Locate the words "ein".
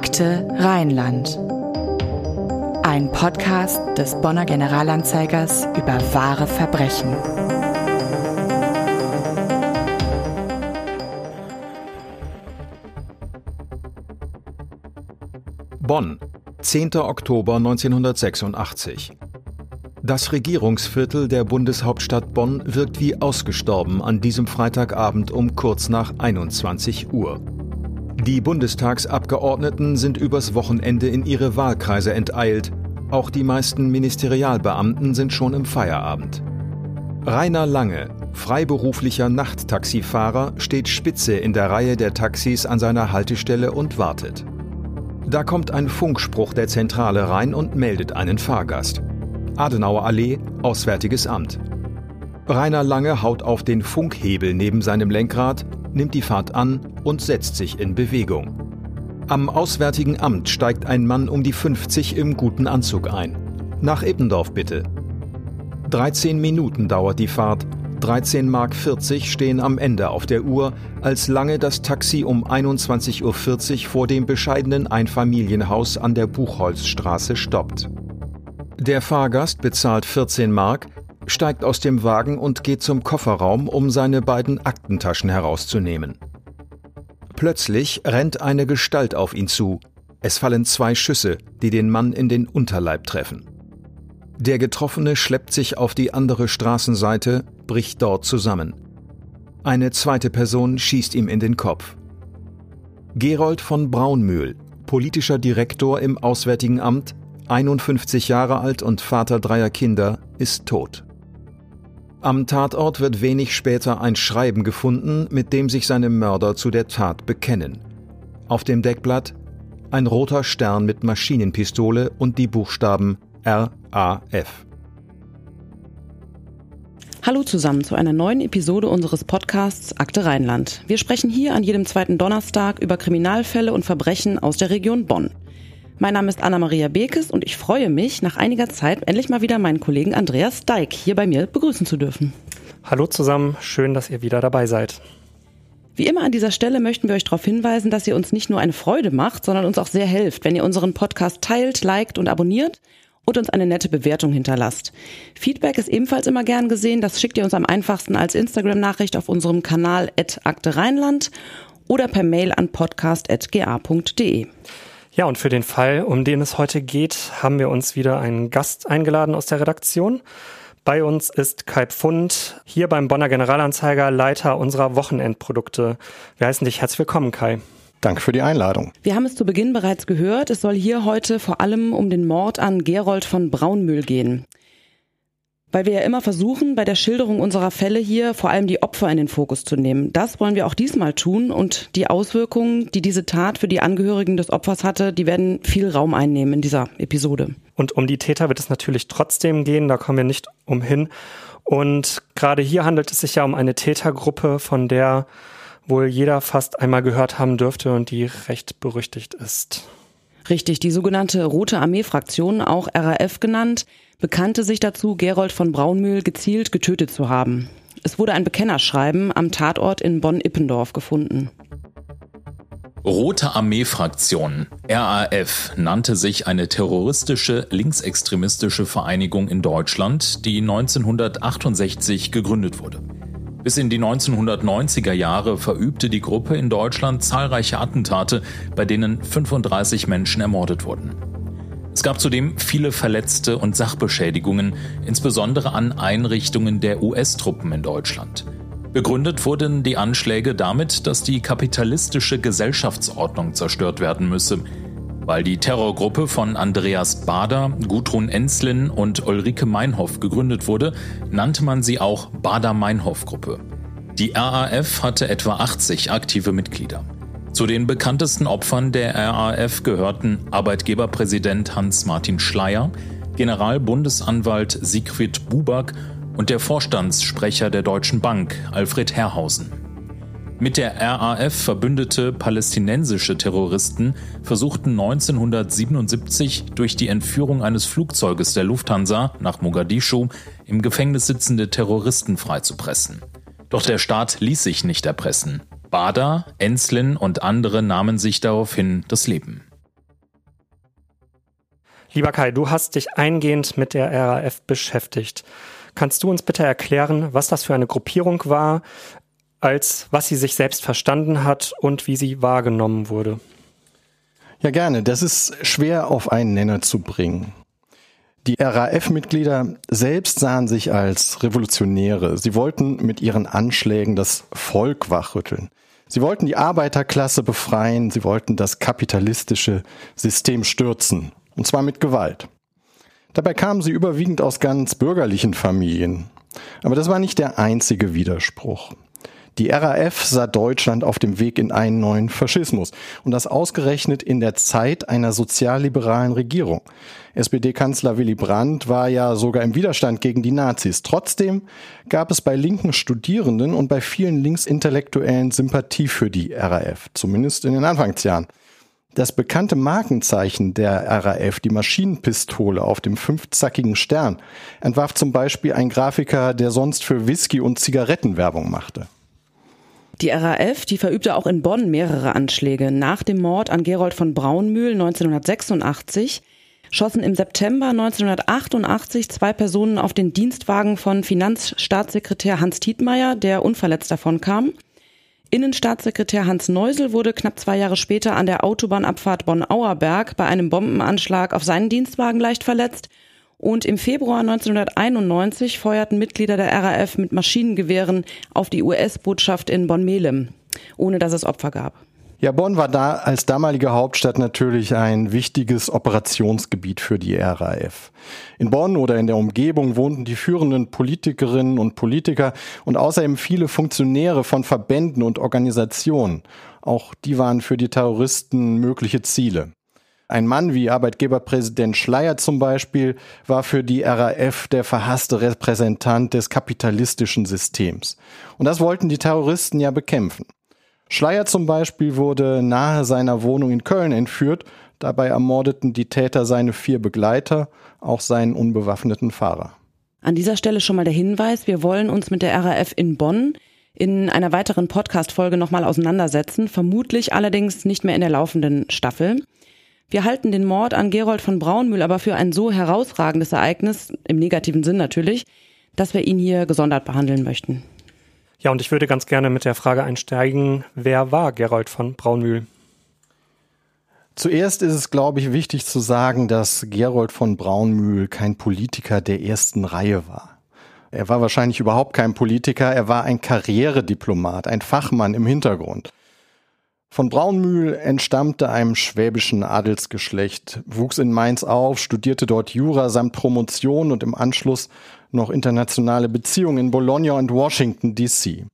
2.84-3.10, 45.70-45.88, 60.86-61.06, 63.12-63.36, 114.00-114.16, 119.92-120.08, 218.32-218.44, 365.72-365.88, 404.94-405.32, 420.30-420.46, 452.34-452.52, 473.24-473.42, 474.68-474.80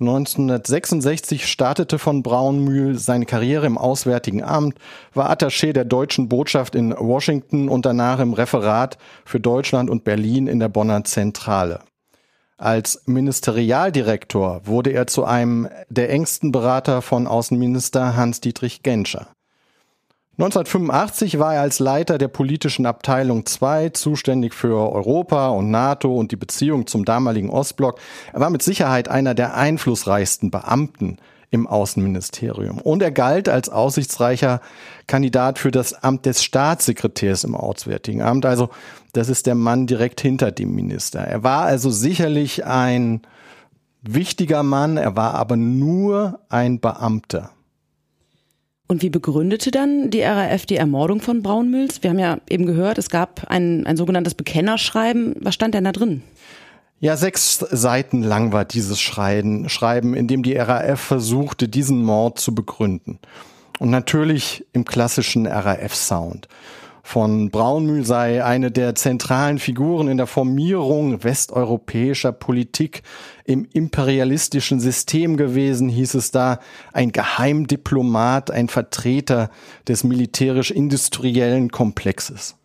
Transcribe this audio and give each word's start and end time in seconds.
1966 0.00 1.46
startete 1.46 1.98
von 1.98 2.22
Braunmühl 2.22 2.98
seine 2.98 3.26
Karriere 3.26 3.66
im 3.66 3.78
Auswärtigen 3.78 4.42
Amt, 4.42 4.78
war 5.12 5.30
Attaché 5.30 5.72
der 5.72 5.84
deutschen 5.84 6.28
Botschaft 6.28 6.74
in 6.74 6.92
Washington 6.98 7.68
und 7.68 7.86
danach 7.86 8.18
im 8.18 8.32
Referat 8.32 8.98
für 9.24 9.38
Deutschland 9.38 9.88
und 9.90 10.02
Berlin 10.02 10.48
in 10.48 10.58
der 10.58 10.68
Bonner 10.68 11.04
Zentrale. 11.04 11.80
Als 12.56 13.02
Ministerialdirektor 13.06 14.62
wurde 14.64 14.90
er 14.90 15.08
zu 15.08 15.24
einem 15.24 15.68
der 15.88 16.10
engsten 16.10 16.52
Berater 16.52 17.02
von 17.02 17.26
Außenminister 17.26 18.14
Hans-Dietrich 18.16 18.82
Genscher. 18.82 19.26
1985 20.36 21.38
war 21.38 21.54
er 21.54 21.60
als 21.62 21.78
Leiter 21.78 22.18
der 22.18 22.28
politischen 22.28 22.86
Abteilung 22.86 23.46
2 23.46 23.90
zuständig 23.90 24.54
für 24.54 24.92
Europa 24.92 25.48
und 25.48 25.70
NATO 25.70 26.12
und 26.12 26.32
die 26.32 26.36
Beziehung 26.36 26.88
zum 26.88 27.04
damaligen 27.04 27.50
Ostblock. 27.50 28.00
Er 28.32 28.40
war 28.40 28.50
mit 28.50 28.62
Sicherheit 28.62 29.08
einer 29.08 29.34
der 29.34 29.54
einflussreichsten 29.54 30.50
Beamten 30.50 31.18
im 31.54 31.66
Außenministerium. 31.68 32.78
Und 32.78 33.00
er 33.00 33.12
galt 33.12 33.48
als 33.48 33.68
aussichtsreicher 33.68 34.60
Kandidat 35.06 35.58
für 35.58 35.70
das 35.70 35.94
Amt 35.94 36.26
des 36.26 36.42
Staatssekretärs 36.42 37.44
im 37.44 37.54
Auswärtigen 37.54 38.22
Amt. 38.22 38.44
Also 38.44 38.70
das 39.12 39.28
ist 39.28 39.46
der 39.46 39.54
Mann 39.54 39.86
direkt 39.86 40.20
hinter 40.20 40.50
dem 40.50 40.74
Minister. 40.74 41.20
Er 41.20 41.44
war 41.44 41.62
also 41.62 41.90
sicherlich 41.90 42.66
ein 42.66 43.22
wichtiger 44.02 44.62
Mann, 44.62 44.96
er 44.96 45.16
war 45.16 45.34
aber 45.34 45.56
nur 45.56 46.40
ein 46.48 46.80
Beamter. 46.80 47.50
Und 48.86 49.00
wie 49.00 49.10
begründete 49.10 49.70
dann 49.70 50.10
die 50.10 50.22
RAF 50.22 50.66
die 50.66 50.76
Ermordung 50.76 51.20
von 51.20 51.42
Braunmühls? 51.42 52.02
Wir 52.02 52.10
haben 52.10 52.18
ja 52.18 52.38
eben 52.50 52.66
gehört, 52.66 52.98
es 52.98 53.08
gab 53.08 53.46
ein, 53.48 53.86
ein 53.86 53.96
sogenanntes 53.96 54.34
Bekennerschreiben. 54.34 55.36
Was 55.40 55.54
stand 55.54 55.74
denn 55.74 55.84
da 55.84 55.92
drin? 55.92 56.22
Ja, 57.04 57.18
sechs 57.18 57.58
Seiten 57.58 58.22
lang 58.22 58.52
war 58.52 58.64
dieses 58.64 58.98
Schreiben, 58.98 59.68
Schreiben, 59.68 60.14
in 60.14 60.26
dem 60.26 60.42
die 60.42 60.56
RAF 60.56 60.98
versuchte, 60.98 61.68
diesen 61.68 62.02
Mord 62.02 62.38
zu 62.38 62.54
begründen. 62.54 63.18
Und 63.78 63.90
natürlich 63.90 64.64
im 64.72 64.86
klassischen 64.86 65.46
RAF-Sound. 65.46 66.48
Von 67.02 67.50
Braunmühl 67.50 68.06
sei 68.06 68.42
eine 68.42 68.70
der 68.70 68.94
zentralen 68.94 69.58
Figuren 69.58 70.08
in 70.08 70.16
der 70.16 70.26
Formierung 70.26 71.22
westeuropäischer 71.22 72.32
Politik 72.32 73.02
im 73.44 73.68
imperialistischen 73.70 74.80
System 74.80 75.36
gewesen, 75.36 75.90
hieß 75.90 76.14
es 76.14 76.30
da, 76.30 76.58
ein 76.94 77.12
Geheimdiplomat, 77.12 78.50
ein 78.50 78.70
Vertreter 78.70 79.50
des 79.86 80.04
militärisch-industriellen 80.04 81.70
Komplexes. 81.70 82.56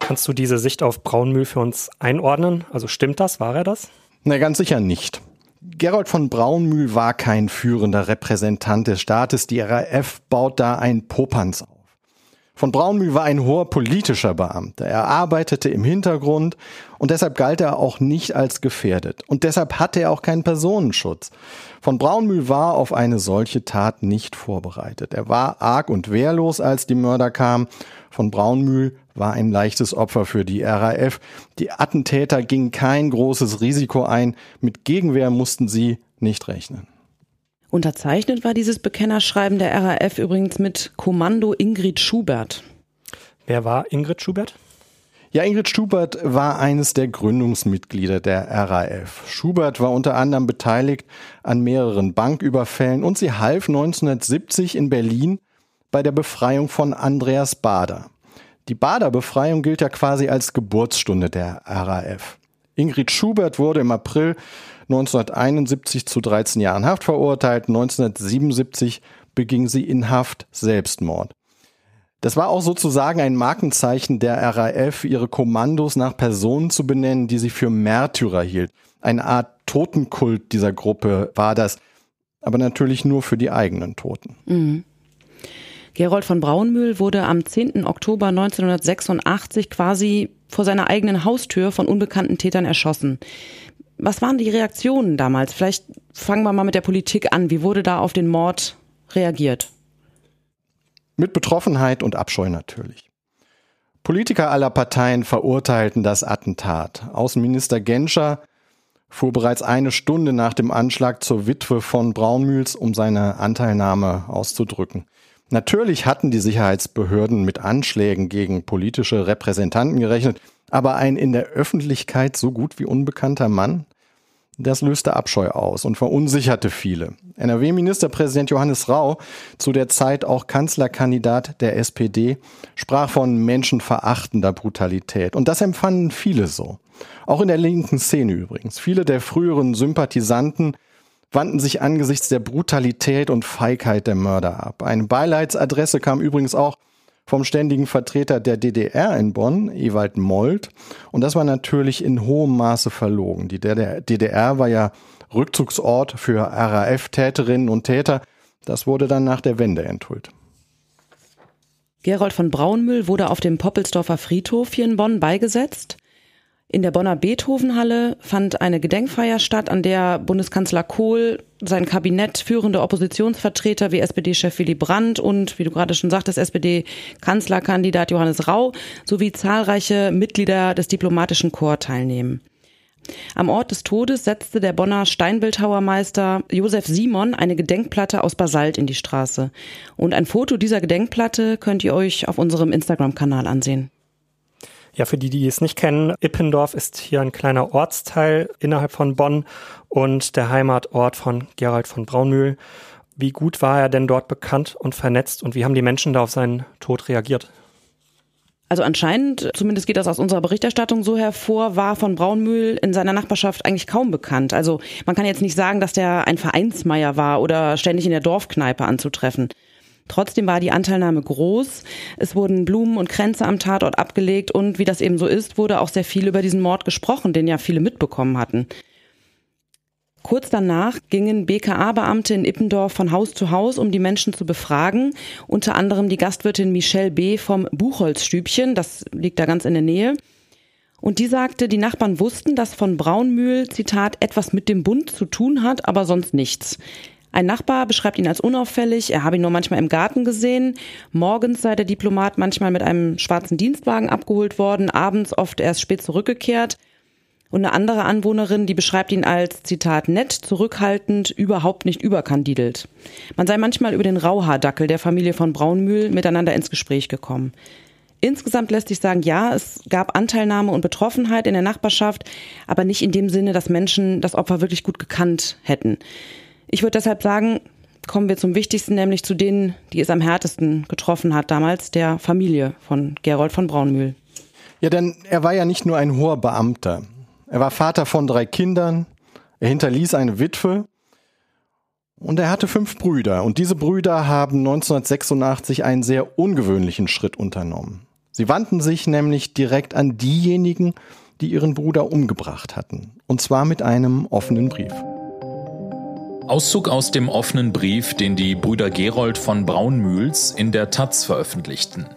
Kannst 0.00 0.26
du 0.26 0.32
diese 0.32 0.58
Sicht 0.58 0.82
auf 0.82 1.04
Braunmühl 1.04 1.44
für 1.44 1.60
uns 1.60 1.88
einordnen? 2.00 2.64
Also 2.72 2.88
stimmt 2.88 3.20
das? 3.20 3.38
War 3.38 3.54
er 3.54 3.64
das? 3.64 3.88
Na, 4.24 4.38
ganz 4.38 4.58
sicher 4.58 4.80
nicht. 4.80 5.22
Gerold 5.62 6.08
von 6.08 6.28
Braunmühl 6.28 6.94
war 6.94 7.14
kein 7.14 7.48
führender 7.48 8.08
Repräsentant 8.08 8.88
des 8.88 9.00
Staates. 9.00 9.46
Die 9.46 9.60
RAF 9.60 10.20
baut 10.28 10.58
da 10.58 10.76
ein 10.76 11.06
Popanz 11.06 11.62
auf. 11.62 11.68
Von 12.60 12.72
Braunmühl 12.72 13.14
war 13.14 13.24
ein 13.24 13.44
hoher 13.44 13.70
politischer 13.70 14.34
Beamter. 14.34 14.84
Er 14.84 15.04
arbeitete 15.04 15.70
im 15.70 15.82
Hintergrund 15.82 16.58
und 16.98 17.10
deshalb 17.10 17.34
galt 17.34 17.62
er 17.62 17.78
auch 17.78 18.00
nicht 18.00 18.36
als 18.36 18.60
gefährdet. 18.60 19.22
Und 19.28 19.44
deshalb 19.44 19.80
hatte 19.80 20.00
er 20.00 20.10
auch 20.10 20.20
keinen 20.20 20.44
Personenschutz. 20.44 21.30
Von 21.80 21.96
Braunmühl 21.96 22.50
war 22.50 22.74
auf 22.74 22.92
eine 22.92 23.18
solche 23.18 23.64
Tat 23.64 24.02
nicht 24.02 24.36
vorbereitet. 24.36 25.14
Er 25.14 25.26
war 25.26 25.62
arg 25.62 25.88
und 25.88 26.10
wehrlos, 26.10 26.60
als 26.60 26.86
die 26.86 26.94
Mörder 26.94 27.30
kamen. 27.30 27.66
Von 28.10 28.30
Braunmühl 28.30 28.96
war 29.14 29.32
ein 29.32 29.50
leichtes 29.50 29.94
Opfer 29.94 30.26
für 30.26 30.44
die 30.44 30.62
RAF. 30.62 31.20
Die 31.58 31.70
Attentäter 31.70 32.42
gingen 32.42 32.70
kein 32.70 33.10
großes 33.10 33.60
Risiko 33.60 34.04
ein. 34.04 34.36
Mit 34.60 34.84
Gegenwehr 34.84 35.30
mussten 35.30 35.68
sie 35.68 35.98
nicht 36.18 36.48
rechnen. 36.48 36.86
Unterzeichnet 37.70 38.44
war 38.44 38.52
dieses 38.52 38.80
Bekennerschreiben 38.80 39.58
der 39.58 39.72
RAF 39.72 40.18
übrigens 40.18 40.58
mit 40.58 40.92
Kommando 40.96 41.52
Ingrid 41.52 42.00
Schubert. 42.00 42.64
Wer 43.46 43.64
war 43.64 43.90
Ingrid 43.92 44.22
Schubert? 44.22 44.54
Ja, 45.32 45.44
Ingrid 45.44 45.68
Schubert 45.68 46.18
war 46.24 46.58
eines 46.58 46.92
der 46.92 47.06
Gründungsmitglieder 47.06 48.18
der 48.18 48.48
RAF. 48.50 49.22
Schubert 49.28 49.78
war 49.78 49.92
unter 49.92 50.16
anderem 50.16 50.48
beteiligt 50.48 51.06
an 51.44 51.60
mehreren 51.60 52.14
Banküberfällen 52.14 53.04
und 53.04 53.16
sie 53.16 53.30
half 53.30 53.68
1970 53.68 54.74
in 54.74 54.90
Berlin 54.90 55.38
bei 55.92 56.02
der 56.02 56.10
Befreiung 56.10 56.68
von 56.68 56.92
Andreas 56.92 57.54
Bader. 57.54 58.10
Die 58.68 58.74
Bader-Befreiung 58.74 59.62
gilt 59.62 59.80
ja 59.80 59.88
quasi 59.88 60.28
als 60.28 60.52
Geburtsstunde 60.52 61.30
der 61.30 61.62
RAF. 61.64 62.38
Ingrid 62.74 63.10
Schubert 63.10 63.58
wurde 63.58 63.80
im 63.80 63.90
April 63.90 64.36
1971 64.88 66.06
zu 66.06 66.20
13 66.20 66.60
Jahren 66.60 66.84
Haft 66.84 67.04
verurteilt. 67.04 67.68
1977 67.68 69.02
beging 69.34 69.68
sie 69.68 69.84
in 69.84 70.10
Haft 70.10 70.46
Selbstmord. 70.50 71.32
Das 72.20 72.36
war 72.36 72.48
auch 72.48 72.60
sozusagen 72.60 73.20
ein 73.20 73.34
Markenzeichen 73.34 74.18
der 74.18 74.36
RAF, 74.36 75.04
ihre 75.04 75.28
Kommandos 75.28 75.96
nach 75.96 76.16
Personen 76.16 76.70
zu 76.70 76.86
benennen, 76.86 77.28
die 77.28 77.38
sie 77.38 77.50
für 77.50 77.70
Märtyrer 77.70 78.42
hielt. 78.42 78.72
Eine 79.00 79.24
Art 79.24 79.56
Totenkult 79.64 80.52
dieser 80.52 80.72
Gruppe 80.72 81.32
war 81.34 81.54
das, 81.54 81.78
aber 82.42 82.58
natürlich 82.58 83.04
nur 83.04 83.22
für 83.22 83.38
die 83.38 83.50
eigenen 83.50 83.96
Toten. 83.96 84.36
Mhm. 84.44 84.84
Gerold 85.94 86.24
von 86.24 86.40
Braunmühl 86.40 86.98
wurde 86.98 87.24
am 87.24 87.44
10. 87.44 87.84
Oktober 87.86 88.26
1986 88.26 89.70
quasi 89.70 90.30
vor 90.48 90.64
seiner 90.64 90.88
eigenen 90.88 91.24
Haustür 91.24 91.72
von 91.72 91.86
unbekannten 91.86 92.38
Tätern 92.38 92.64
erschossen. 92.64 93.18
Was 93.98 94.22
waren 94.22 94.38
die 94.38 94.48
Reaktionen 94.48 95.16
damals? 95.16 95.52
Vielleicht 95.52 95.84
fangen 96.12 96.42
wir 96.42 96.52
mal 96.52 96.64
mit 96.64 96.74
der 96.74 96.80
Politik 96.80 97.32
an. 97.32 97.50
Wie 97.50 97.62
wurde 97.62 97.82
da 97.82 97.98
auf 97.98 98.12
den 98.12 98.28
Mord 98.28 98.76
reagiert? 99.12 99.68
Mit 101.16 101.32
Betroffenheit 101.32 102.02
und 102.02 102.16
Abscheu 102.16 102.48
natürlich. 102.48 103.10
Politiker 104.02 104.50
aller 104.50 104.70
Parteien 104.70 105.24
verurteilten 105.24 106.02
das 106.02 106.24
Attentat. 106.24 107.10
Außenminister 107.12 107.80
Genscher 107.80 108.40
fuhr 109.10 109.32
bereits 109.32 109.60
eine 109.60 109.92
Stunde 109.92 110.32
nach 110.32 110.54
dem 110.54 110.70
Anschlag 110.70 111.22
zur 111.22 111.46
Witwe 111.46 111.82
von 111.82 112.14
Braunmühls, 112.14 112.74
um 112.74 112.94
seine 112.94 113.38
Anteilnahme 113.38 114.24
auszudrücken. 114.28 115.04
Natürlich 115.50 116.06
hatten 116.06 116.30
die 116.30 116.38
Sicherheitsbehörden 116.38 117.44
mit 117.44 117.58
Anschlägen 117.58 118.28
gegen 118.28 118.62
politische 118.62 119.26
Repräsentanten 119.26 119.98
gerechnet, 119.98 120.40
aber 120.70 120.94
ein 120.94 121.16
in 121.16 121.32
der 121.32 121.46
Öffentlichkeit 121.46 122.36
so 122.36 122.52
gut 122.52 122.78
wie 122.78 122.86
unbekannter 122.86 123.48
Mann? 123.48 123.84
Das 124.58 124.82
löste 124.82 125.16
Abscheu 125.16 125.48
aus 125.48 125.84
und 125.84 125.96
verunsicherte 125.96 126.70
viele. 126.70 127.14
NRW-Ministerpräsident 127.36 128.50
Johannes 128.50 128.88
Rau, 128.88 129.18
zu 129.56 129.72
der 129.72 129.88
Zeit 129.88 130.24
auch 130.24 130.46
Kanzlerkandidat 130.46 131.60
der 131.62 131.76
SPD, 131.78 132.36
sprach 132.76 133.08
von 133.08 133.36
menschenverachtender 133.36 134.52
Brutalität. 134.52 135.34
Und 135.34 135.48
das 135.48 135.62
empfanden 135.62 136.10
viele 136.10 136.46
so. 136.46 136.78
Auch 137.26 137.40
in 137.40 137.48
der 137.48 137.56
linken 137.56 137.98
Szene 137.98 138.34
übrigens. 138.34 138.78
Viele 138.78 139.06
der 139.06 139.22
früheren 139.22 139.74
Sympathisanten 139.74 140.76
wandten 141.32 141.60
sich 141.60 141.80
angesichts 141.80 142.28
der 142.28 142.40
Brutalität 142.40 143.30
und 143.30 143.44
Feigheit 143.44 144.06
der 144.06 144.14
Mörder 144.14 144.66
ab. 144.66 144.82
Eine 144.82 145.04
Beileidsadresse 145.04 146.00
kam 146.00 146.20
übrigens 146.20 146.54
auch 146.54 146.76
vom 147.26 147.44
ständigen 147.44 147.86
Vertreter 147.86 148.40
der 148.40 148.56
DDR 148.56 149.16
in 149.16 149.32
Bonn, 149.32 149.70
Ewald 149.70 150.16
Molt. 150.16 150.70
Und 151.12 151.20
das 151.20 151.36
war 151.36 151.44
natürlich 151.44 152.04
in 152.04 152.26
hohem 152.26 152.56
Maße 152.56 152.90
verlogen. 152.90 153.46
Die 153.46 153.60
DDR 153.60 154.58
war 154.58 154.66
ja 154.66 154.90
Rückzugsort 155.32 156.18
für 156.18 156.40
RAF-Täterinnen 156.40 157.68
und 157.68 157.84
Täter. 157.84 158.22
Das 158.64 158.88
wurde 158.88 159.06
dann 159.06 159.22
nach 159.22 159.40
der 159.40 159.60
Wende 159.60 159.84
enthüllt. 159.84 160.30
Gerold 162.02 162.32
von 162.32 162.50
Braunmühl 162.50 163.06
wurde 163.06 163.30
auf 163.30 163.40
dem 163.40 163.58
Poppelsdorfer 163.58 164.18
Friedhof 164.18 164.72
hier 164.72 164.86
in 164.86 164.96
Bonn 164.96 165.20
beigesetzt. 165.20 165.98
In 166.72 166.82
der 166.82 166.92
Bonner 166.92 167.16
Beethovenhalle 167.16 168.16
fand 168.20 168.60
eine 168.60 168.78
Gedenkfeier 168.78 169.40
statt, 169.40 169.68
an 169.68 169.82
der 169.82 170.20
Bundeskanzler 170.20 170.84
Kohl, 170.84 171.42
sein 171.60 171.84
Kabinett, 171.84 172.38
führende 172.38 172.80
Oppositionsvertreter 172.80 173.90
wie 173.90 173.98
SPD-Chef 173.98 174.56
Willy 174.60 174.76
Brandt 174.76 175.18
und, 175.18 175.58
wie 175.58 175.64
du 175.64 175.72
gerade 175.72 175.94
schon 175.94 176.10
sagtest, 176.10 176.38
SPD-Kanzlerkandidat 176.38 178.12
Johannes 178.12 178.46
Rau 178.46 178.70
sowie 179.04 179.32
zahlreiche 179.32 180.12
Mitglieder 180.12 180.74
des 180.74 180.86
diplomatischen 180.86 181.50
Korps 181.50 181.86
teilnehmen. 181.86 182.40
Am 183.34 183.48
Ort 183.48 183.72
des 183.72 183.82
Todes 183.82 184.22
setzte 184.22 184.60
der 184.60 184.72
Bonner 184.72 185.06
Steinbildhauermeister 185.06 186.44
Josef 186.52 186.86
Simon 186.86 187.34
eine 187.34 187.56
Gedenkplatte 187.56 188.22
aus 188.22 188.36
Basalt 188.36 188.78
in 188.78 188.86
die 188.86 188.94
Straße. 188.94 189.50
Und 189.96 190.14
ein 190.14 190.26
Foto 190.26 190.56
dieser 190.56 190.80
Gedenkplatte 190.80 191.56
könnt 191.56 191.82
ihr 191.82 191.94
euch 191.94 192.28
auf 192.28 192.38
unserem 192.38 192.70
Instagram-Kanal 192.70 193.48
ansehen. 193.48 193.90
Ja, 194.94 195.04
für 195.04 195.18
die, 195.18 195.30
die 195.30 195.46
es 195.46 195.60
nicht 195.60 195.76
kennen, 195.76 196.14
Ippendorf 196.20 196.74
ist 196.74 196.98
hier 196.98 197.20
ein 197.20 197.32
kleiner 197.32 197.74
Ortsteil 197.74 198.50
innerhalb 198.58 198.92
von 198.92 199.14
Bonn 199.14 199.44
und 199.88 200.36
der 200.36 200.50
Heimatort 200.50 201.16
von 201.16 201.46
Gerald 201.56 201.86
von 201.86 202.06
Braunmühl. 202.06 202.56
Wie 203.16 203.30
gut 203.30 203.62
war 203.62 203.80
er 203.80 203.88
denn 203.88 204.06
dort 204.08 204.28
bekannt 204.28 204.74
und 204.76 204.94
vernetzt 204.94 205.42
und 205.42 205.54
wie 205.54 205.64
haben 205.64 205.74
die 205.74 205.82
Menschen 205.82 206.12
da 206.12 206.22
auf 206.22 206.30
seinen 206.30 206.64
Tod 206.80 207.08
reagiert? 207.08 207.50
Also 208.70 208.84
anscheinend, 208.84 209.50
zumindest 209.54 209.88
geht 209.88 209.96
das 209.96 210.06
aus 210.06 210.20
unserer 210.20 210.40
Berichterstattung 210.40 211.02
so 211.02 211.16
hervor, 211.16 211.74
war 211.74 211.96
von 211.96 212.14
Braunmühl 212.14 212.78
in 212.80 212.92
seiner 212.92 213.12
Nachbarschaft 213.12 213.66
eigentlich 213.66 213.88
kaum 213.88 214.12
bekannt. 214.12 214.54
Also 214.54 214.80
man 215.06 215.16
kann 215.16 215.26
jetzt 215.26 215.42
nicht 215.42 215.56
sagen, 215.56 215.80
dass 215.80 215.92
der 215.92 216.28
ein 216.28 216.38
Vereinsmeier 216.38 217.16
war 217.16 217.42
oder 217.42 217.76
ständig 217.76 218.04
in 218.04 218.12
der 218.12 218.20
Dorfkneipe 218.20 218.84
anzutreffen. 218.84 219.48
Trotzdem 220.10 220.48
war 220.48 220.58
die 220.58 220.72
Anteilnahme 220.72 221.22
groß. 221.22 221.84
Es 222.16 222.34
wurden 222.34 222.64
Blumen 222.64 222.96
und 222.96 223.08
Kränze 223.08 223.46
am 223.46 223.60
Tatort 223.60 223.96
abgelegt 223.96 224.50
und 224.50 224.80
wie 224.80 224.84
das 224.84 225.00
eben 225.00 225.18
so 225.18 225.26
ist, 225.26 225.56
wurde 225.56 225.80
auch 225.80 225.88
sehr 225.88 226.02
viel 226.02 226.26
über 226.26 226.42
diesen 226.42 226.60
Mord 226.60 226.84
gesprochen, 226.84 227.32
den 227.32 227.46
ja 227.46 227.58
viele 227.58 227.78
mitbekommen 227.78 228.36
hatten. 228.36 228.66
Kurz 230.24 230.50
danach 230.50 230.98
gingen 231.10 231.46
BKA-Beamte 231.46 232.34
in 232.34 232.44
Ippendorf 232.44 232.92
von 232.92 233.12
Haus 233.12 233.34
zu 233.34 233.50
Haus, 233.50 233.78
um 233.78 233.92
die 233.92 234.00
Menschen 234.00 234.32
zu 234.32 234.44
befragen. 234.44 235.14
Unter 235.46 235.76
anderem 235.76 236.08
die 236.08 236.16
Gastwirtin 236.16 236.72
Michelle 236.72 237.12
B. 237.12 237.38
vom 237.38 237.68
Buchholzstübchen, 237.70 238.74
das 238.74 239.04
liegt 239.12 239.38
da 239.38 239.46
ganz 239.46 239.64
in 239.64 239.74
der 239.74 239.82
Nähe. 239.82 240.16
Und 241.00 241.20
die 241.20 241.28
sagte, 241.28 241.68
die 241.68 241.78
Nachbarn 241.78 242.18
wussten, 242.18 242.56
dass 242.56 242.74
von 242.74 242.96
Braunmühl, 242.96 243.68
Zitat, 243.68 244.16
etwas 244.18 244.52
mit 244.52 244.68
dem 244.68 244.82
Bund 244.82 245.08
zu 245.08 245.24
tun 245.24 245.62
hat, 245.62 245.86
aber 245.88 246.04
sonst 246.04 246.34
nichts. 246.34 246.78
Ein 247.32 247.46
Nachbar 247.46 247.86
beschreibt 247.86 248.18
ihn 248.18 248.26
als 248.26 248.40
unauffällig, 248.40 249.12
er 249.12 249.22
habe 249.22 249.36
ihn 249.36 249.42
nur 249.42 249.50
manchmal 249.50 249.78
im 249.78 249.88
Garten 249.88 250.24
gesehen. 250.24 250.74
Morgens 251.12 251.62
sei 251.62 251.76
der 251.76 251.84
Diplomat 251.84 252.38
manchmal 252.38 252.70
mit 252.70 252.82
einem 252.82 253.18
schwarzen 253.18 253.56
Dienstwagen 253.56 254.10
abgeholt 254.10 254.58
worden, 254.58 254.90
abends 254.90 255.36
oft 255.36 255.60
erst 255.60 255.80
spät 255.80 256.02
zurückgekehrt. 256.02 256.76
Und 257.50 257.64
eine 257.64 257.72
andere 257.74 258.04
Anwohnerin, 258.04 258.66
die 258.66 258.74
beschreibt 258.74 259.10
ihn 259.10 259.24
als, 259.24 259.64
Zitat, 259.64 260.08
nett, 260.08 260.32
zurückhaltend, 260.32 261.30
überhaupt 261.30 261.84
nicht 261.84 262.00
überkandidelt. 262.00 262.88
Man 263.36 263.48
sei 263.48 263.58
manchmal 263.58 263.92
über 263.92 264.04
den 264.04 264.16
Rauhaardackel 264.16 264.86
der 264.86 265.00
Familie 265.00 265.32
von 265.32 265.52
Braunmühl 265.52 266.10
miteinander 266.10 266.54
ins 266.54 266.70
Gespräch 266.70 267.08
gekommen. 267.08 267.52
Insgesamt 268.20 268.70
lässt 268.70 268.88
sich 268.88 269.00
sagen, 269.00 269.22
ja, 269.22 269.54
es 269.54 269.80
gab 269.88 270.16
Anteilnahme 270.16 270.70
und 270.70 270.82
Betroffenheit 270.82 271.46
in 271.46 271.54
der 271.54 271.62
Nachbarschaft, 271.62 272.24
aber 272.66 272.84
nicht 272.84 273.02
in 273.02 273.12
dem 273.12 273.30
Sinne, 273.30 273.52
dass 273.52 273.68
Menschen 273.68 274.20
das 274.20 274.34
Opfer 274.34 274.60
wirklich 274.60 274.84
gut 274.84 274.98
gekannt 274.98 275.56
hätten. 275.62 275.98
Ich 276.72 276.82
würde 276.82 276.92
deshalb 276.92 277.22
sagen, 277.22 277.60
kommen 278.06 278.28
wir 278.28 278.36
zum 278.36 278.54
Wichtigsten, 278.54 278.94
nämlich 278.94 279.24
zu 279.24 279.34
denen, 279.34 279.74
die 279.92 280.00
es 280.00 280.08
am 280.08 280.20
härtesten 280.20 280.86
getroffen 280.88 281.34
hat 281.34 281.50
damals, 281.50 281.90
der 281.90 282.18
Familie 282.18 282.74
von 282.80 283.16
Gerold 283.22 283.52
von 283.52 283.66
Braunmühl. 283.66 284.14
Ja, 284.80 284.88
denn 284.88 285.16
er 285.28 285.42
war 285.42 285.52
ja 285.52 285.64
nicht 285.64 285.84
nur 285.84 285.96
ein 285.96 286.16
hoher 286.16 286.36
Beamter. 286.36 287.02
Er 287.48 287.60
war 287.60 287.70
Vater 287.70 288.06
von 288.06 288.26
drei 288.26 288.46
Kindern, 288.46 289.06
er 289.58 289.68
hinterließ 289.68 290.14
eine 290.14 290.38
Witwe 290.38 290.86
und 292.20 292.38
er 292.38 292.50
hatte 292.50 292.68
fünf 292.68 292.96
Brüder. 292.98 293.42
Und 293.42 293.58
diese 293.58 293.74
Brüder 293.74 294.28
haben 294.28 294.58
1986 294.58 295.84
einen 295.84 296.04
sehr 296.04 296.38
ungewöhnlichen 296.38 297.08
Schritt 297.08 297.36
unternommen. 297.36 298.06
Sie 298.30 298.48
wandten 298.48 298.80
sich 298.80 299.08
nämlich 299.08 299.54
direkt 299.54 299.94
an 299.94 300.16
diejenigen, 300.16 300.94
die 301.40 301.50
ihren 301.50 301.74
Bruder 301.74 302.12
umgebracht 302.12 302.76
hatten. 302.76 303.12
Und 303.26 303.40
zwar 303.40 303.64
mit 303.64 303.82
einem 303.82 304.26
offenen 304.26 304.68
Brief. 304.68 304.92
Auszug 306.50 306.88
aus 306.88 307.12
dem 307.12 307.28
offenen 307.28 307.72
Brief, 307.72 308.14
den 308.14 308.34
die 308.34 308.56
Brüder 308.56 308.90
Gerold 308.90 309.38
von 309.38 309.66
Braunmühls 309.66 310.50
in 310.50 310.72
der 310.72 310.90
Taz 310.90 311.24
veröffentlichten. 311.24 312.08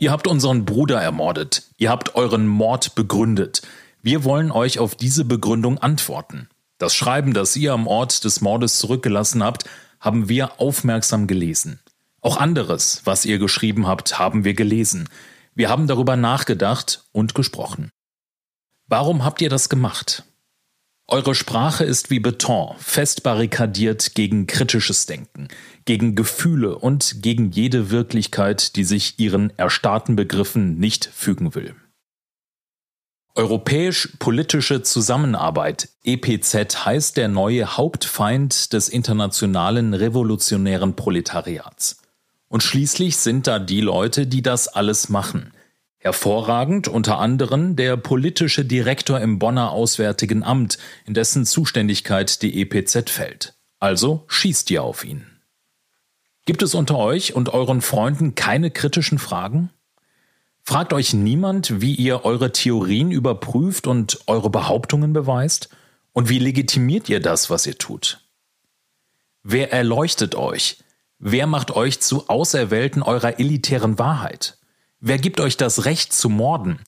Ihr 0.00 0.10
habt 0.10 0.26
unseren 0.26 0.64
Bruder 0.64 1.00
ermordet. 1.00 1.62
Ihr 1.78 1.88
habt 1.88 2.16
euren 2.16 2.48
Mord 2.48 2.96
begründet. 2.96 3.62
Wir 4.02 4.24
wollen 4.24 4.50
euch 4.50 4.80
auf 4.80 4.96
diese 4.96 5.24
Begründung 5.24 5.78
antworten. 5.78 6.48
Das 6.78 6.92
Schreiben, 6.96 7.34
das 7.34 7.54
ihr 7.54 7.72
am 7.72 7.86
Ort 7.86 8.24
des 8.24 8.40
Mordes 8.40 8.80
zurückgelassen 8.80 9.44
habt, 9.44 9.70
haben 10.00 10.28
wir 10.28 10.60
aufmerksam 10.60 11.28
gelesen. 11.28 11.78
Auch 12.20 12.38
anderes, 12.38 13.02
was 13.04 13.24
ihr 13.24 13.38
geschrieben 13.38 13.86
habt, 13.86 14.18
haben 14.18 14.42
wir 14.42 14.54
gelesen. 14.54 15.08
Wir 15.54 15.68
haben 15.68 15.86
darüber 15.86 16.16
nachgedacht 16.16 17.04
und 17.12 17.36
gesprochen. 17.36 17.90
Warum 18.88 19.24
habt 19.24 19.40
ihr 19.40 19.50
das 19.50 19.68
gemacht? 19.68 20.24
Eure 21.08 21.34
Sprache 21.34 21.84
ist 21.84 22.10
wie 22.10 22.20
Beton, 22.20 22.74
fest 22.78 23.22
barrikadiert 23.22 24.14
gegen 24.14 24.46
kritisches 24.46 25.06
Denken, 25.06 25.48
gegen 25.84 26.14
Gefühle 26.14 26.78
und 26.78 27.22
gegen 27.22 27.50
jede 27.50 27.90
Wirklichkeit, 27.90 28.76
die 28.76 28.84
sich 28.84 29.18
ihren 29.18 29.56
erstarrten 29.58 30.16
Begriffen 30.16 30.78
nicht 30.78 31.04
fügen 31.04 31.54
will. 31.54 31.74
Europäisch-politische 33.34 34.82
Zusammenarbeit 34.82 35.88
EPZ 36.04 36.84
heißt 36.84 37.16
der 37.16 37.28
neue 37.28 37.78
Hauptfeind 37.78 38.74
des 38.74 38.90
internationalen 38.90 39.94
revolutionären 39.94 40.96
Proletariats. 40.96 42.02
Und 42.48 42.62
schließlich 42.62 43.16
sind 43.16 43.46
da 43.46 43.58
die 43.58 43.80
Leute, 43.80 44.26
die 44.26 44.42
das 44.42 44.68
alles 44.68 45.08
machen. 45.08 45.54
Hervorragend 46.02 46.88
unter 46.88 47.20
anderem 47.20 47.76
der 47.76 47.96
politische 47.96 48.64
Direktor 48.64 49.20
im 49.20 49.38
Bonner 49.38 49.70
Auswärtigen 49.70 50.42
Amt, 50.42 50.78
in 51.06 51.14
dessen 51.14 51.46
Zuständigkeit 51.46 52.42
die 52.42 52.60
EPZ 52.60 53.08
fällt. 53.08 53.54
Also 53.78 54.24
schießt 54.26 54.68
ihr 54.72 54.82
auf 54.82 55.04
ihn. 55.04 55.24
Gibt 56.44 56.64
es 56.64 56.74
unter 56.74 56.98
euch 56.98 57.36
und 57.36 57.50
euren 57.50 57.80
Freunden 57.82 58.34
keine 58.34 58.72
kritischen 58.72 59.20
Fragen? 59.20 59.70
Fragt 60.64 60.92
euch 60.92 61.14
niemand, 61.14 61.80
wie 61.80 61.94
ihr 61.94 62.24
eure 62.24 62.50
Theorien 62.50 63.12
überprüft 63.12 63.86
und 63.86 64.22
eure 64.26 64.50
Behauptungen 64.50 65.12
beweist? 65.12 65.68
Und 66.12 66.28
wie 66.28 66.40
legitimiert 66.40 67.08
ihr 67.08 67.20
das, 67.20 67.48
was 67.48 67.64
ihr 67.64 67.78
tut? 67.78 68.26
Wer 69.44 69.72
erleuchtet 69.72 70.34
euch? 70.34 70.78
Wer 71.20 71.46
macht 71.46 71.70
euch 71.70 72.00
zu 72.00 72.28
Auserwählten 72.28 73.04
eurer 73.04 73.38
elitären 73.38 74.00
Wahrheit? 74.00 74.58
Wer 75.04 75.18
gibt 75.18 75.40
euch 75.40 75.56
das 75.56 75.84
Recht 75.84 76.12
zu 76.12 76.28
morden? 76.28 76.78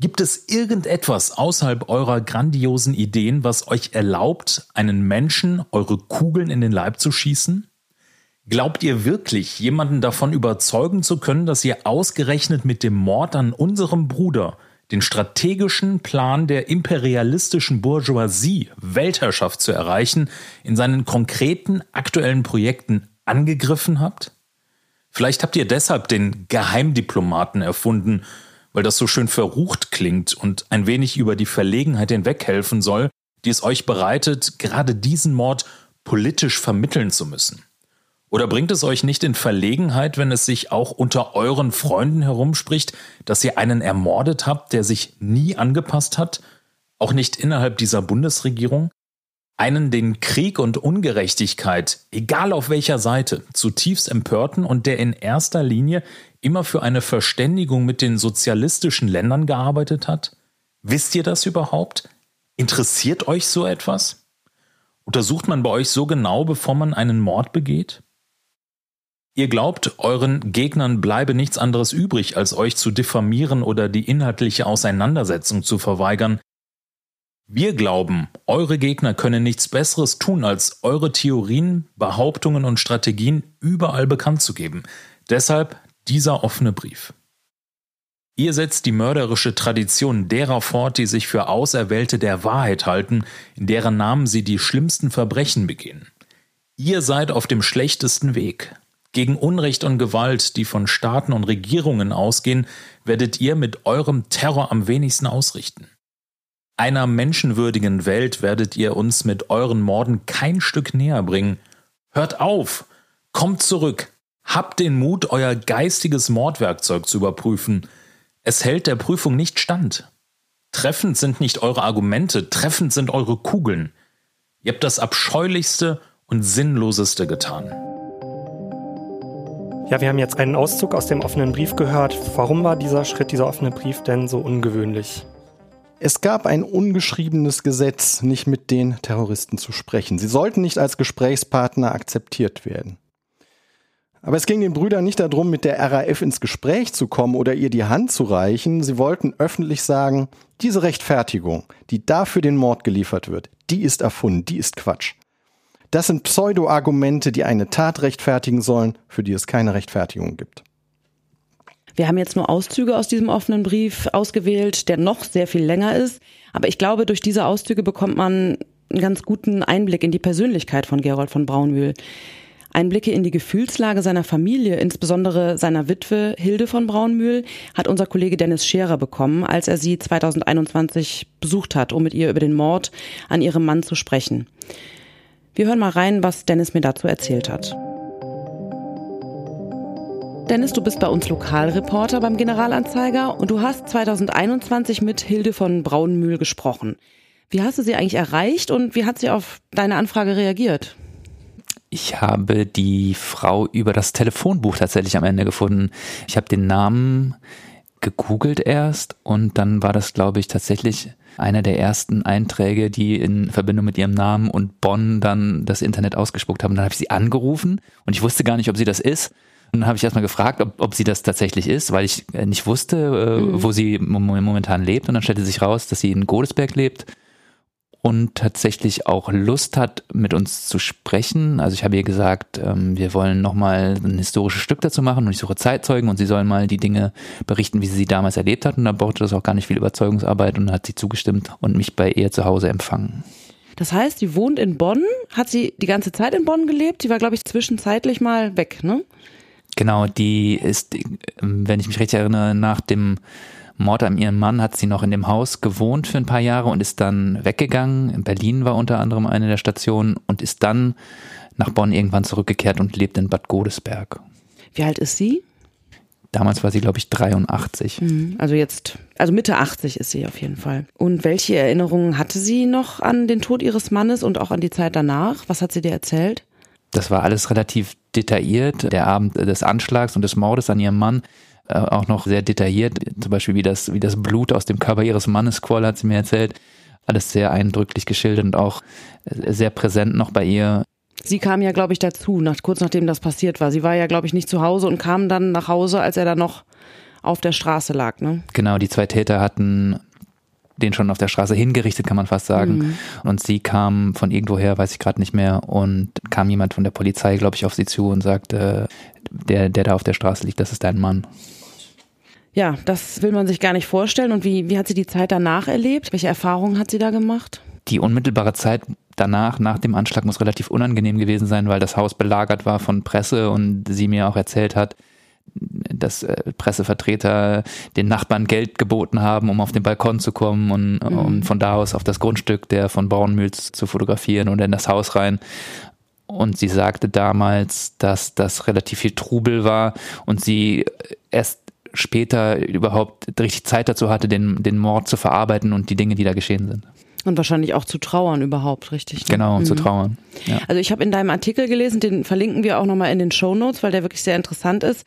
Gibt 0.00 0.20
es 0.20 0.48
irgendetwas 0.48 1.30
außerhalb 1.30 1.88
eurer 1.88 2.20
grandiosen 2.20 2.94
Ideen, 2.94 3.44
was 3.44 3.68
euch 3.68 3.90
erlaubt, 3.92 4.66
einen 4.74 5.02
Menschen 5.02 5.64
eure 5.70 5.96
Kugeln 5.96 6.50
in 6.50 6.60
den 6.60 6.72
Leib 6.72 6.98
zu 6.98 7.12
schießen? 7.12 7.68
Glaubt 8.48 8.82
ihr 8.82 9.04
wirklich, 9.04 9.60
jemanden 9.60 10.00
davon 10.00 10.32
überzeugen 10.32 11.04
zu 11.04 11.18
können, 11.18 11.46
dass 11.46 11.64
ihr 11.64 11.86
ausgerechnet 11.86 12.64
mit 12.64 12.82
dem 12.82 12.94
Mord 12.94 13.36
an 13.36 13.52
unserem 13.52 14.08
Bruder 14.08 14.58
den 14.90 15.00
strategischen 15.00 16.00
Plan 16.00 16.48
der 16.48 16.68
imperialistischen 16.68 17.80
Bourgeoisie, 17.80 18.70
Weltherrschaft 18.78 19.60
zu 19.60 19.70
erreichen, 19.70 20.28
in 20.64 20.74
seinen 20.74 21.04
konkreten 21.04 21.82
aktuellen 21.92 22.42
Projekten 22.42 23.06
angegriffen 23.26 24.00
habt? 24.00 24.32
Vielleicht 25.10 25.42
habt 25.42 25.56
ihr 25.56 25.66
deshalb 25.66 26.08
den 26.08 26.46
Geheimdiplomaten 26.48 27.62
erfunden, 27.62 28.24
weil 28.72 28.82
das 28.82 28.96
so 28.96 29.06
schön 29.06 29.28
verrucht 29.28 29.90
klingt 29.90 30.34
und 30.34 30.66
ein 30.70 30.86
wenig 30.86 31.16
über 31.16 31.36
die 31.36 31.46
Verlegenheit 31.46 32.10
hinweghelfen 32.10 32.82
soll, 32.82 33.10
die 33.44 33.50
es 33.50 33.62
euch 33.62 33.86
bereitet, 33.86 34.58
gerade 34.58 34.94
diesen 34.94 35.34
Mord 35.34 35.64
politisch 36.04 36.58
vermitteln 36.58 37.10
zu 37.10 37.26
müssen. 37.26 37.64
Oder 38.30 38.46
bringt 38.46 38.70
es 38.70 38.84
euch 38.84 39.02
nicht 39.02 39.24
in 39.24 39.34
Verlegenheit, 39.34 40.16
wenn 40.16 40.30
es 40.30 40.46
sich 40.46 40.70
auch 40.70 40.92
unter 40.92 41.34
euren 41.34 41.72
Freunden 41.72 42.22
herumspricht, 42.22 42.92
dass 43.24 43.42
ihr 43.42 43.58
einen 43.58 43.80
ermordet 43.80 44.46
habt, 44.46 44.72
der 44.72 44.84
sich 44.84 45.16
nie 45.18 45.56
angepasst 45.56 46.16
hat, 46.16 46.40
auch 46.98 47.12
nicht 47.12 47.36
innerhalb 47.36 47.78
dieser 47.78 48.02
Bundesregierung? 48.02 48.90
Einen 49.60 49.90
den 49.90 50.20
Krieg 50.20 50.58
und 50.58 50.78
Ungerechtigkeit, 50.78 52.00
egal 52.12 52.54
auf 52.54 52.70
welcher 52.70 52.98
Seite, 52.98 53.42
zutiefst 53.52 54.10
empörten 54.10 54.64
und 54.64 54.86
der 54.86 54.98
in 54.98 55.12
erster 55.12 55.62
Linie 55.62 56.02
immer 56.40 56.64
für 56.64 56.82
eine 56.82 57.02
Verständigung 57.02 57.84
mit 57.84 58.00
den 58.00 58.16
sozialistischen 58.16 59.06
Ländern 59.06 59.44
gearbeitet 59.44 60.08
hat? 60.08 60.34
Wisst 60.80 61.14
ihr 61.14 61.22
das 61.22 61.44
überhaupt? 61.44 62.08
Interessiert 62.56 63.28
euch 63.28 63.48
so 63.48 63.66
etwas? 63.66 64.24
Untersucht 65.04 65.46
man 65.46 65.62
bei 65.62 65.68
euch 65.68 65.90
so 65.90 66.06
genau, 66.06 66.46
bevor 66.46 66.74
man 66.74 66.94
einen 66.94 67.20
Mord 67.20 67.52
begeht? 67.52 68.02
Ihr 69.34 69.48
glaubt, 69.48 69.98
euren 69.98 70.52
Gegnern 70.52 71.02
bleibe 71.02 71.34
nichts 71.34 71.58
anderes 71.58 71.92
übrig, 71.92 72.38
als 72.38 72.56
euch 72.56 72.76
zu 72.76 72.90
diffamieren 72.90 73.62
oder 73.62 73.90
die 73.90 74.06
inhaltliche 74.06 74.64
Auseinandersetzung 74.64 75.62
zu 75.62 75.76
verweigern. 75.76 76.40
Wir 77.52 77.74
glauben, 77.74 78.28
eure 78.46 78.78
Gegner 78.78 79.12
können 79.12 79.42
nichts 79.42 79.66
Besseres 79.66 80.20
tun, 80.20 80.44
als 80.44 80.84
eure 80.84 81.10
Theorien, 81.10 81.88
Behauptungen 81.96 82.64
und 82.64 82.78
Strategien 82.78 83.42
überall 83.58 84.06
bekannt 84.06 84.40
zu 84.40 84.54
geben. 84.54 84.84
Deshalb 85.30 85.76
dieser 86.06 86.44
offene 86.44 86.72
Brief. 86.72 87.12
Ihr 88.36 88.52
setzt 88.52 88.86
die 88.86 88.92
mörderische 88.92 89.56
Tradition 89.56 90.28
derer 90.28 90.60
fort, 90.60 90.96
die 90.96 91.06
sich 91.06 91.26
für 91.26 91.48
Auserwählte 91.48 92.20
der 92.20 92.44
Wahrheit 92.44 92.86
halten, 92.86 93.24
in 93.56 93.66
deren 93.66 93.96
Namen 93.96 94.28
sie 94.28 94.44
die 94.44 94.60
schlimmsten 94.60 95.10
Verbrechen 95.10 95.66
begehen. 95.66 96.06
Ihr 96.76 97.02
seid 97.02 97.32
auf 97.32 97.48
dem 97.48 97.62
schlechtesten 97.62 98.36
Weg. 98.36 98.76
Gegen 99.10 99.34
Unrecht 99.34 99.82
und 99.82 99.98
Gewalt, 99.98 100.56
die 100.56 100.64
von 100.64 100.86
Staaten 100.86 101.32
und 101.32 101.42
Regierungen 101.42 102.12
ausgehen, 102.12 102.68
werdet 103.04 103.40
ihr 103.40 103.56
mit 103.56 103.86
eurem 103.86 104.28
Terror 104.28 104.70
am 104.70 104.86
wenigsten 104.86 105.26
ausrichten. 105.26 105.88
Einer 106.80 107.06
menschenwürdigen 107.06 108.06
Welt 108.06 108.40
werdet 108.40 108.74
ihr 108.74 108.96
uns 108.96 109.26
mit 109.26 109.50
euren 109.50 109.82
Morden 109.82 110.24
kein 110.24 110.62
Stück 110.62 110.94
näher 110.94 111.22
bringen. 111.22 111.58
Hört 112.08 112.40
auf! 112.40 112.86
Kommt 113.32 113.62
zurück! 113.62 114.10
Habt 114.44 114.80
den 114.80 114.98
Mut, 114.98 115.28
euer 115.28 115.54
geistiges 115.54 116.30
Mordwerkzeug 116.30 117.04
zu 117.04 117.18
überprüfen. 117.18 117.86
Es 118.44 118.64
hält 118.64 118.86
der 118.86 118.96
Prüfung 118.96 119.36
nicht 119.36 119.60
stand. 119.60 120.10
Treffend 120.72 121.18
sind 121.18 121.38
nicht 121.38 121.62
eure 121.62 121.82
Argumente, 121.82 122.48
treffend 122.48 122.94
sind 122.94 123.10
eure 123.10 123.36
Kugeln. 123.36 123.92
Ihr 124.62 124.72
habt 124.72 124.82
das 124.82 125.00
Abscheulichste 125.00 126.00
und 126.24 126.44
Sinnloseste 126.44 127.26
getan. 127.26 127.66
Ja, 129.90 130.00
wir 130.00 130.08
haben 130.08 130.18
jetzt 130.18 130.38
einen 130.38 130.56
Auszug 130.56 130.94
aus 130.94 131.04
dem 131.04 131.20
offenen 131.20 131.52
Brief 131.52 131.76
gehört. 131.76 132.16
Warum 132.36 132.64
war 132.64 132.76
dieser 132.76 133.04
Schritt, 133.04 133.32
dieser 133.32 133.46
offene 133.46 133.70
Brief 133.70 134.02
denn 134.02 134.28
so 134.28 134.38
ungewöhnlich? 134.38 135.26
Es 136.02 136.22
gab 136.22 136.46
ein 136.46 136.62
ungeschriebenes 136.62 137.62
Gesetz, 137.62 138.22
nicht 138.22 138.46
mit 138.46 138.70
den 138.70 138.96
Terroristen 139.02 139.58
zu 139.58 139.70
sprechen. 139.70 140.18
Sie 140.18 140.28
sollten 140.28 140.62
nicht 140.62 140.78
als 140.78 140.96
Gesprächspartner 140.96 141.94
akzeptiert 141.94 142.64
werden. 142.64 142.96
Aber 144.22 144.38
es 144.38 144.46
ging 144.46 144.62
den 144.62 144.72
Brüdern 144.72 145.04
nicht 145.04 145.20
darum, 145.20 145.50
mit 145.50 145.66
der 145.66 145.78
RAF 145.78 146.22
ins 146.22 146.40
Gespräch 146.40 146.94
zu 146.94 147.06
kommen 147.06 147.34
oder 147.34 147.52
ihr 147.52 147.68
die 147.68 147.84
Hand 147.84 148.12
zu 148.12 148.24
reichen. 148.24 148.82
Sie 148.82 148.96
wollten 148.96 149.34
öffentlich 149.36 149.82
sagen, 149.82 150.28
diese 150.62 150.82
Rechtfertigung, 150.82 151.64
die 151.90 152.04
dafür 152.06 152.40
den 152.40 152.56
Mord 152.56 152.82
geliefert 152.82 153.30
wird, 153.30 153.50
die 153.68 153.82
ist 153.82 154.00
erfunden, 154.00 154.46
die 154.46 154.56
ist 154.56 154.76
Quatsch. 154.76 155.16
Das 155.90 156.06
sind 156.06 156.22
Pseudo-Argumente, 156.22 157.30
die 157.30 157.44
eine 157.44 157.68
Tat 157.68 158.00
rechtfertigen 158.00 158.62
sollen, 158.62 158.96
für 159.06 159.22
die 159.22 159.32
es 159.32 159.46
keine 159.46 159.74
Rechtfertigung 159.74 160.38
gibt. 160.38 160.64
Wir 162.00 162.08
haben 162.08 162.16
jetzt 162.16 162.34
nur 162.34 162.48
Auszüge 162.48 162.96
aus 162.96 163.08
diesem 163.08 163.28
offenen 163.28 163.62
Brief 163.62 164.08
ausgewählt, 164.14 164.88
der 164.88 164.96
noch 164.96 165.22
sehr 165.22 165.46
viel 165.46 165.62
länger 165.62 165.96
ist. 165.96 166.22
Aber 166.54 166.66
ich 166.66 166.78
glaube, 166.78 167.04
durch 167.04 167.20
diese 167.20 167.44
Auszüge 167.44 167.82
bekommt 167.82 168.16
man 168.16 168.56
einen 168.88 169.02
ganz 169.02 169.22
guten 169.22 169.62
Einblick 169.62 170.02
in 170.02 170.10
die 170.10 170.18
Persönlichkeit 170.18 170.86
von 170.86 171.02
Gerold 171.02 171.28
von 171.28 171.44
Braunmühl. 171.44 171.92
Einblicke 172.72 173.10
in 173.10 173.22
die 173.22 173.30
Gefühlslage 173.30 174.00
seiner 174.00 174.24
Familie, 174.24 174.76
insbesondere 174.76 175.58
seiner 175.58 175.90
Witwe 175.90 176.36
Hilde 176.38 176.66
von 176.66 176.86
Braunmühl, 176.86 177.44
hat 177.74 177.86
unser 177.86 178.06
Kollege 178.06 178.38
Dennis 178.38 178.64
Scherer 178.64 178.96
bekommen, 178.96 179.44
als 179.44 179.68
er 179.68 179.76
sie 179.76 179.98
2021 179.98 181.26
besucht 181.38 181.74
hat, 181.74 181.92
um 181.92 182.02
mit 182.02 182.14
ihr 182.14 182.30
über 182.30 182.40
den 182.40 182.54
Mord 182.54 182.92
an 183.28 183.42
ihrem 183.42 183.66
Mann 183.66 183.82
zu 183.82 183.94
sprechen. 183.94 184.46
Wir 185.54 185.66
hören 185.66 185.78
mal 185.78 185.90
rein, 185.90 186.22
was 186.22 186.46
Dennis 186.46 186.72
mir 186.72 186.80
dazu 186.80 187.08
erzählt 187.08 187.50
hat. 187.50 187.76
Dennis, 190.50 190.72
du 190.72 190.80
bist 190.80 190.98
bei 190.98 191.06
uns 191.06 191.28
Lokalreporter 191.28 192.18
beim 192.18 192.36
Generalanzeiger 192.36 193.38
und 193.38 193.52
du 193.52 193.60
hast 193.60 193.88
2021 193.88 195.00
mit 195.00 195.20
Hilde 195.20 195.52
von 195.52 195.84
Braunmühl 195.84 196.38
gesprochen. 196.38 196.96
Wie 197.50 197.62
hast 197.62 197.78
du 197.78 197.84
sie 197.84 197.94
eigentlich 197.94 198.16
erreicht 198.16 198.72
und 198.72 198.96
wie 198.96 199.04
hat 199.04 199.20
sie 199.20 199.30
auf 199.30 199.60
deine 199.70 199.94
Anfrage 199.94 200.34
reagiert? 200.34 200.96
Ich 201.88 202.20
habe 202.20 202.66
die 202.66 203.14
Frau 203.14 203.68
über 203.68 203.92
das 203.92 204.12
Telefonbuch 204.12 204.76
tatsächlich 204.76 205.16
am 205.16 205.22
Ende 205.22 205.44
gefunden. 205.44 205.92
Ich 206.26 206.36
habe 206.36 206.48
den 206.48 206.66
Namen 206.66 207.36
gegoogelt 208.00 208.58
erst 208.58 209.14
und 209.22 209.56
dann 209.56 209.84
war 209.84 209.92
das, 209.92 210.14
glaube 210.14 210.40
ich, 210.40 210.48
tatsächlich 210.48 211.12
einer 211.36 211.62
der 211.62 211.78
ersten 211.78 212.22
Einträge, 212.22 212.90
die 212.90 213.14
in 213.14 213.52
Verbindung 213.52 213.84
mit 213.84 213.96
ihrem 213.96 214.14
Namen 214.14 214.50
und 214.50 214.80
Bonn 214.80 215.20
dann 215.20 215.64
das 215.64 215.80
Internet 215.80 216.16
ausgespuckt 216.16 216.64
haben. 216.64 216.74
Dann 216.74 216.86
habe 216.86 216.92
ich 216.92 216.98
sie 216.98 217.10
angerufen 217.10 217.80
und 218.04 218.16
ich 218.16 218.22
wusste 218.22 218.42
gar 218.42 218.56
nicht, 218.56 218.68
ob 218.68 218.76
sie 218.76 218.84
das 218.84 218.98
ist. 218.98 219.32
Und 219.72 219.80
dann 219.80 219.86
habe 219.86 219.96
ich 219.96 220.04
erstmal 220.04 220.22
gefragt, 220.22 220.60
ob, 220.60 220.80
ob 220.80 220.94
sie 220.94 221.04
das 221.04 221.22
tatsächlich 221.22 221.68
ist, 221.68 221.92
weil 221.92 222.04
ich 222.04 222.24
äh, 222.32 222.46
nicht 222.46 222.66
wusste, 222.66 222.96
äh, 222.96 223.40
mhm. 223.40 223.62
wo 223.62 223.72
sie 223.72 223.98
momentan 223.98 224.84
lebt. 224.84 225.08
Und 225.08 225.14
dann 225.14 225.22
stellte 225.22 225.44
sich 225.44 225.62
raus, 225.62 225.86
dass 225.86 226.00
sie 226.00 226.10
in 226.12 226.26
Godesberg 226.26 226.74
lebt. 226.74 227.06
und 228.02 228.34
tatsächlich 228.34 229.06
auch 229.06 229.30
Lust 229.30 229.76
hat, 229.76 230.04
mit 230.12 230.32
uns 230.32 230.66
zu 230.66 230.78
sprechen. 230.78 231.60
Also 231.60 231.74
ich 231.74 231.84
habe 231.84 231.96
ihr 231.96 232.02
gesagt, 232.02 232.58
ähm, 232.58 232.96
wir 232.96 233.12
wollen 233.12 233.42
nochmal 233.42 233.96
ein 234.02 234.16
historisches 234.16 234.62
Stück 234.62 234.80
dazu 234.80 235.02
machen 235.02 235.26
und 235.26 235.32
ich 235.32 235.38
suche 235.38 235.54
Zeitzeugen 235.54 236.08
und 236.08 236.16
sie 236.16 236.26
sollen 236.26 236.46
mal 236.46 236.66
die 236.66 236.78
Dinge 236.78 237.12
berichten, 237.46 237.82
wie 237.82 237.86
sie 237.86 237.96
sie 237.96 238.06
damals 238.06 238.36
erlebt 238.38 238.64
hat. 238.64 238.78
Und 238.78 238.86
da 238.86 238.92
brauchte 238.92 239.22
das 239.22 239.32
auch 239.32 239.42
gar 239.42 239.54
nicht 239.54 239.66
viel 239.66 239.76
Überzeugungsarbeit 239.76 240.58
und 240.58 240.72
hat 240.72 240.86
sie 240.86 240.94
zugestimmt 240.94 241.50
und 241.60 241.76
mich 241.76 241.94
bei 241.94 242.10
ihr 242.10 242.30
zu 242.32 242.44
Hause 242.44 242.68
empfangen. 242.68 243.22
Das 243.76 243.92
heißt, 243.92 244.18
sie 244.18 244.34
wohnt 244.34 244.58
in 244.58 244.76
Bonn. 244.78 245.02
Hat 245.32 245.48
sie 245.48 245.74
die 245.78 245.86
ganze 245.86 246.12
Zeit 246.12 246.34
in 246.34 246.44
Bonn 246.44 246.66
gelebt? 246.66 247.02
Sie 247.02 247.10
war, 247.10 247.18
glaube 247.18 247.34
ich, 247.34 247.44
zwischenzeitlich 247.44 248.20
mal 248.20 248.56
weg, 248.56 248.82
ne? 248.82 249.04
Genau, 249.76 250.06
die 250.06 250.56
ist, 250.56 250.96
wenn 251.40 251.80
ich 251.80 251.88
mich 251.88 252.00
recht 252.00 252.14
erinnere, 252.14 252.54
nach 252.54 252.80
dem 252.80 253.16
Mord 253.80 254.02
an 254.02 254.18
ihrem 254.18 254.38
Mann 254.38 254.60
hat 254.60 254.76
sie 254.76 254.86
noch 254.86 255.02
in 255.02 255.10
dem 255.10 255.26
Haus 255.26 255.62
gewohnt 255.62 256.06
für 256.06 256.18
ein 256.18 256.26
paar 256.26 256.40
Jahre 256.40 256.68
und 256.68 256.80
ist 256.82 257.00
dann 257.00 257.42
weggegangen. 257.42 258.10
In 258.10 258.24
Berlin 258.24 258.64
war 258.64 258.76
unter 258.76 258.98
anderem 258.98 259.26
eine 259.26 259.48
der 259.48 259.56
Stationen 259.56 260.16
und 260.26 260.42
ist 260.42 260.62
dann 260.62 260.94
nach 261.56 261.70
Bonn 261.70 261.92
irgendwann 261.92 262.24
zurückgekehrt 262.24 262.78
und 262.78 262.96
lebt 262.96 263.16
in 263.16 263.28
Bad 263.28 263.48
Godesberg. 263.48 264.20
Wie 264.74 264.82
alt 264.82 264.98
ist 264.98 265.16
sie? 265.16 265.42
Damals 266.32 266.62
war 266.62 266.70
sie, 266.70 266.80
glaube 266.80 266.98
ich, 266.98 267.08
83. 267.08 268.02
Mhm, 268.02 268.36
also 268.38 268.54
jetzt, 268.54 268.98
also 269.18 269.32
Mitte 269.32 269.56
80 269.56 269.98
ist 269.98 270.10
sie 270.10 270.26
auf 270.26 270.40
jeden 270.40 270.56
Fall. 270.56 270.86
Und 270.96 271.24
welche 271.24 271.56
Erinnerungen 271.56 272.18
hatte 272.18 272.38
sie 272.38 272.66
noch 272.66 273.00
an 273.00 273.26
den 273.26 273.40
Tod 273.40 273.62
ihres 273.62 273.90
Mannes 273.90 274.22
und 274.22 274.38
auch 274.38 274.52
an 274.52 274.60
die 274.60 274.70
Zeit 274.70 274.94
danach? 274.94 275.44
Was 275.48 275.60
hat 275.60 275.72
sie 275.72 275.80
dir 275.80 275.90
erzählt? 275.90 276.44
Das 276.90 277.10
war 277.10 277.22
alles 277.22 277.50
relativ 277.50 277.94
detailliert. 278.16 278.92
Der 278.92 279.06
Abend 279.06 279.36
des 279.36 279.62
Anschlags 279.62 280.16
und 280.16 280.22
des 280.22 280.36
Mordes 280.36 280.70
an 280.70 280.80
ihrem 280.80 280.98
Mann 280.98 281.22
äh, 281.68 281.78
auch 281.78 282.08
noch 282.08 282.26
sehr 282.26 282.42
detailliert. 282.42 282.98
Zum 283.20 283.30
Beispiel, 283.30 283.54
wie 283.54 283.62
das, 283.62 283.92
wie 283.92 284.00
das 284.00 284.20
Blut 284.20 284.52
aus 284.52 284.64
dem 284.64 284.78
Körper 284.78 285.02
ihres 285.02 285.26
Mannes 285.26 285.62
quoll, 285.62 285.86
hat 285.86 285.98
sie 285.98 286.06
mir 286.06 286.16
erzählt. 286.16 286.54
Alles 287.06 287.32
sehr 287.32 287.50
eindrücklich 287.50 288.06
geschildert 288.06 288.44
und 288.44 288.56
auch 288.56 288.82
sehr 289.24 289.70
präsent 289.70 290.14
noch 290.14 290.30
bei 290.30 290.44
ihr. 290.44 290.84
Sie 291.22 291.38
kam 291.38 291.60
ja, 291.62 291.72
glaube 291.72 291.92
ich, 291.92 291.98
dazu, 291.98 292.40
nach, 292.40 292.56
kurz 292.62 292.80
nachdem 292.80 293.06
das 293.06 293.20
passiert 293.20 293.60
war. 293.60 293.70
Sie 293.70 293.82
war 293.82 293.94
ja, 293.94 294.06
glaube 294.06 294.26
ich, 294.26 294.32
nicht 294.32 294.48
zu 294.48 294.60
Hause 294.62 294.86
und 294.86 294.98
kam 294.98 295.28
dann 295.28 295.52
nach 295.52 295.68
Hause, 295.68 296.00
als 296.00 296.16
er 296.16 296.24
da 296.24 296.34
noch 296.34 296.64
auf 297.22 297.40
der 297.40 297.52
Straße 297.52 297.92
lag, 297.92 298.20
ne? 298.20 298.42
Genau, 298.52 298.78
die 298.78 298.88
zwei 298.88 299.06
Täter 299.06 299.40
hatten 299.40 300.00
den 300.82 300.92
schon 300.92 301.10
auf 301.10 301.18
der 301.18 301.28
Straße 301.28 301.54
hingerichtet, 301.54 302.06
kann 302.06 302.16
man 302.16 302.26
fast 302.26 302.46
sagen. 302.46 302.78
Mhm. 302.78 302.98
Und 303.24 303.42
sie 303.42 303.60
kam 303.60 304.14
von 304.14 304.30
irgendwoher, 304.30 304.78
weiß 304.78 304.92
ich 304.92 304.98
gerade 304.98 305.20
nicht 305.20 305.34
mehr, 305.34 305.68
und 305.68 306.10
kam 306.30 306.50
jemand 306.50 306.74
von 306.74 306.84
der 306.84 306.90
Polizei, 306.90 307.36
glaube 307.36 307.56
ich, 307.56 307.64
auf 307.64 307.74
sie 307.74 307.84
zu 307.84 308.08
und 308.08 308.22
sagte, 308.22 308.88
der, 309.30 309.68
der 309.68 309.84
da 309.84 309.94
auf 309.94 310.04
der 310.04 310.14
Straße 310.14 310.46
liegt, 310.46 310.60
das 310.60 310.72
ist 310.72 310.84
dein 310.84 310.98
Mann. 310.98 311.26
Ja, 312.52 312.74
das 312.84 313.22
will 313.22 313.32
man 313.32 313.46
sich 313.46 313.60
gar 313.60 313.72
nicht 313.72 313.86
vorstellen. 313.86 314.32
Und 314.32 314.44
wie, 314.44 314.68
wie 314.68 314.78
hat 314.78 314.88
sie 314.88 314.94
die 314.94 315.06
Zeit 315.06 315.30
danach 315.30 315.68
erlebt? 315.68 316.12
Welche 316.12 316.26
Erfahrungen 316.26 316.78
hat 316.78 316.90
sie 316.90 316.98
da 316.98 317.10
gemacht? 317.10 317.60
Die 317.88 318.00
unmittelbare 318.00 318.52
Zeit 318.52 318.82
danach, 319.16 319.58
nach 319.58 319.78
dem 319.78 319.94
Anschlag, 319.94 320.24
muss 320.24 320.40
relativ 320.40 320.68
unangenehm 320.68 321.18
gewesen 321.18 321.46
sein, 321.46 321.68
weil 321.68 321.80
das 321.80 321.96
Haus 321.96 322.14
belagert 322.14 322.66
war 322.66 322.78
von 322.78 323.02
Presse 323.02 323.50
und 323.50 323.84
sie 323.88 324.08
mir 324.08 324.28
auch 324.28 324.36
erzählt 324.36 324.74
hat, 324.74 324.96
dass 325.54 326.22
äh, 326.22 326.52
Pressevertreter 326.56 327.64
den 327.96 328.08
Nachbarn 328.08 328.46
Geld 328.46 328.78
geboten 328.78 329.20
haben, 329.20 329.48
um 329.50 329.60
auf 329.60 329.72
den 329.72 329.82
Balkon 329.82 330.20
zu 330.20 330.32
kommen 330.32 330.70
und 330.70 331.00
mhm. 331.02 331.18
um 331.18 331.42
von 331.42 331.58
da 331.58 331.74
aus 331.74 331.94
auf 331.94 332.04
das 332.04 332.20
Grundstück 332.20 332.68
der 332.68 332.88
von 332.88 333.08
Braunmühls 333.08 333.72
zu 333.72 333.86
fotografieren 333.86 334.48
und 334.48 334.60
in 334.60 334.72
das 334.72 334.88
Haus 334.88 335.16
rein. 335.16 335.38
Und 336.26 336.56
sie 336.56 336.68
sagte 336.68 337.08
damals, 337.08 337.96
dass 337.98 338.34
das 338.34 338.68
relativ 338.68 339.00
viel 339.00 339.10
Trubel 339.12 339.64
war 339.64 339.94
und 340.26 340.40
sie 340.40 340.84
erst 341.30 341.60
später 341.92 342.56
überhaupt 342.66 343.26
richtig 343.40 343.64
Zeit 343.64 343.88
dazu 343.88 344.10
hatte, 344.10 344.28
den, 344.28 344.62
den 344.62 344.78
Mord 344.78 345.08
zu 345.08 345.16
verarbeiten 345.16 345.72
und 345.72 345.90
die 345.90 345.96
Dinge, 345.96 346.14
die 346.14 346.22
da 346.22 346.32
geschehen 346.32 346.68
sind. 346.68 346.86
Und 347.24 347.36
wahrscheinlich 347.36 347.74
auch 347.74 347.84
zu 347.84 347.98
trauern 347.98 348.40
überhaupt, 348.42 348.92
richtig? 348.92 349.20
Ne? 349.20 349.32
Genau, 349.32 349.58
mhm. 349.58 349.64
zu 349.64 349.74
trauern. 349.74 350.18
Ja. 350.46 350.60
Also 350.68 350.80
ich 350.80 350.90
habe 350.90 351.02
in 351.02 351.10
deinem 351.10 351.30
Artikel 351.30 351.68
gelesen, 351.68 352.00
den 352.00 352.24
verlinken 352.24 352.62
wir 352.62 352.78
auch 352.78 352.86
nochmal 352.86 353.12
in 353.12 353.18
den 353.18 353.30
Show 353.30 353.54
Notes, 353.54 353.82
weil 353.82 353.92
der 353.92 354.02
wirklich 354.02 354.22
sehr 354.22 354.36
interessant 354.36 354.84
ist. 354.84 355.04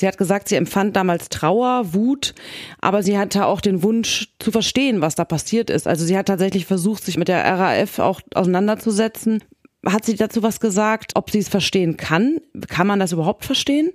Sie 0.00 0.08
hat 0.08 0.16
gesagt, 0.16 0.48
sie 0.48 0.56
empfand 0.56 0.96
damals 0.96 1.28
Trauer, 1.28 1.92
Wut, 1.92 2.34
aber 2.80 3.02
sie 3.02 3.18
hatte 3.18 3.44
auch 3.44 3.60
den 3.60 3.82
Wunsch 3.82 4.28
zu 4.38 4.50
verstehen, 4.50 5.02
was 5.02 5.14
da 5.14 5.26
passiert 5.26 5.68
ist. 5.68 5.86
Also 5.86 6.06
sie 6.06 6.16
hat 6.16 6.26
tatsächlich 6.26 6.64
versucht, 6.64 7.04
sich 7.04 7.18
mit 7.18 7.28
der 7.28 7.44
RAF 7.44 7.98
auch 7.98 8.22
auseinanderzusetzen. 8.34 9.44
Hat 9.84 10.06
sie 10.06 10.16
dazu 10.16 10.42
was 10.42 10.58
gesagt, 10.58 11.12
ob 11.16 11.30
sie 11.30 11.38
es 11.38 11.50
verstehen 11.50 11.98
kann? 11.98 12.38
Kann 12.68 12.86
man 12.86 12.98
das 12.98 13.12
überhaupt 13.12 13.44
verstehen? 13.44 13.90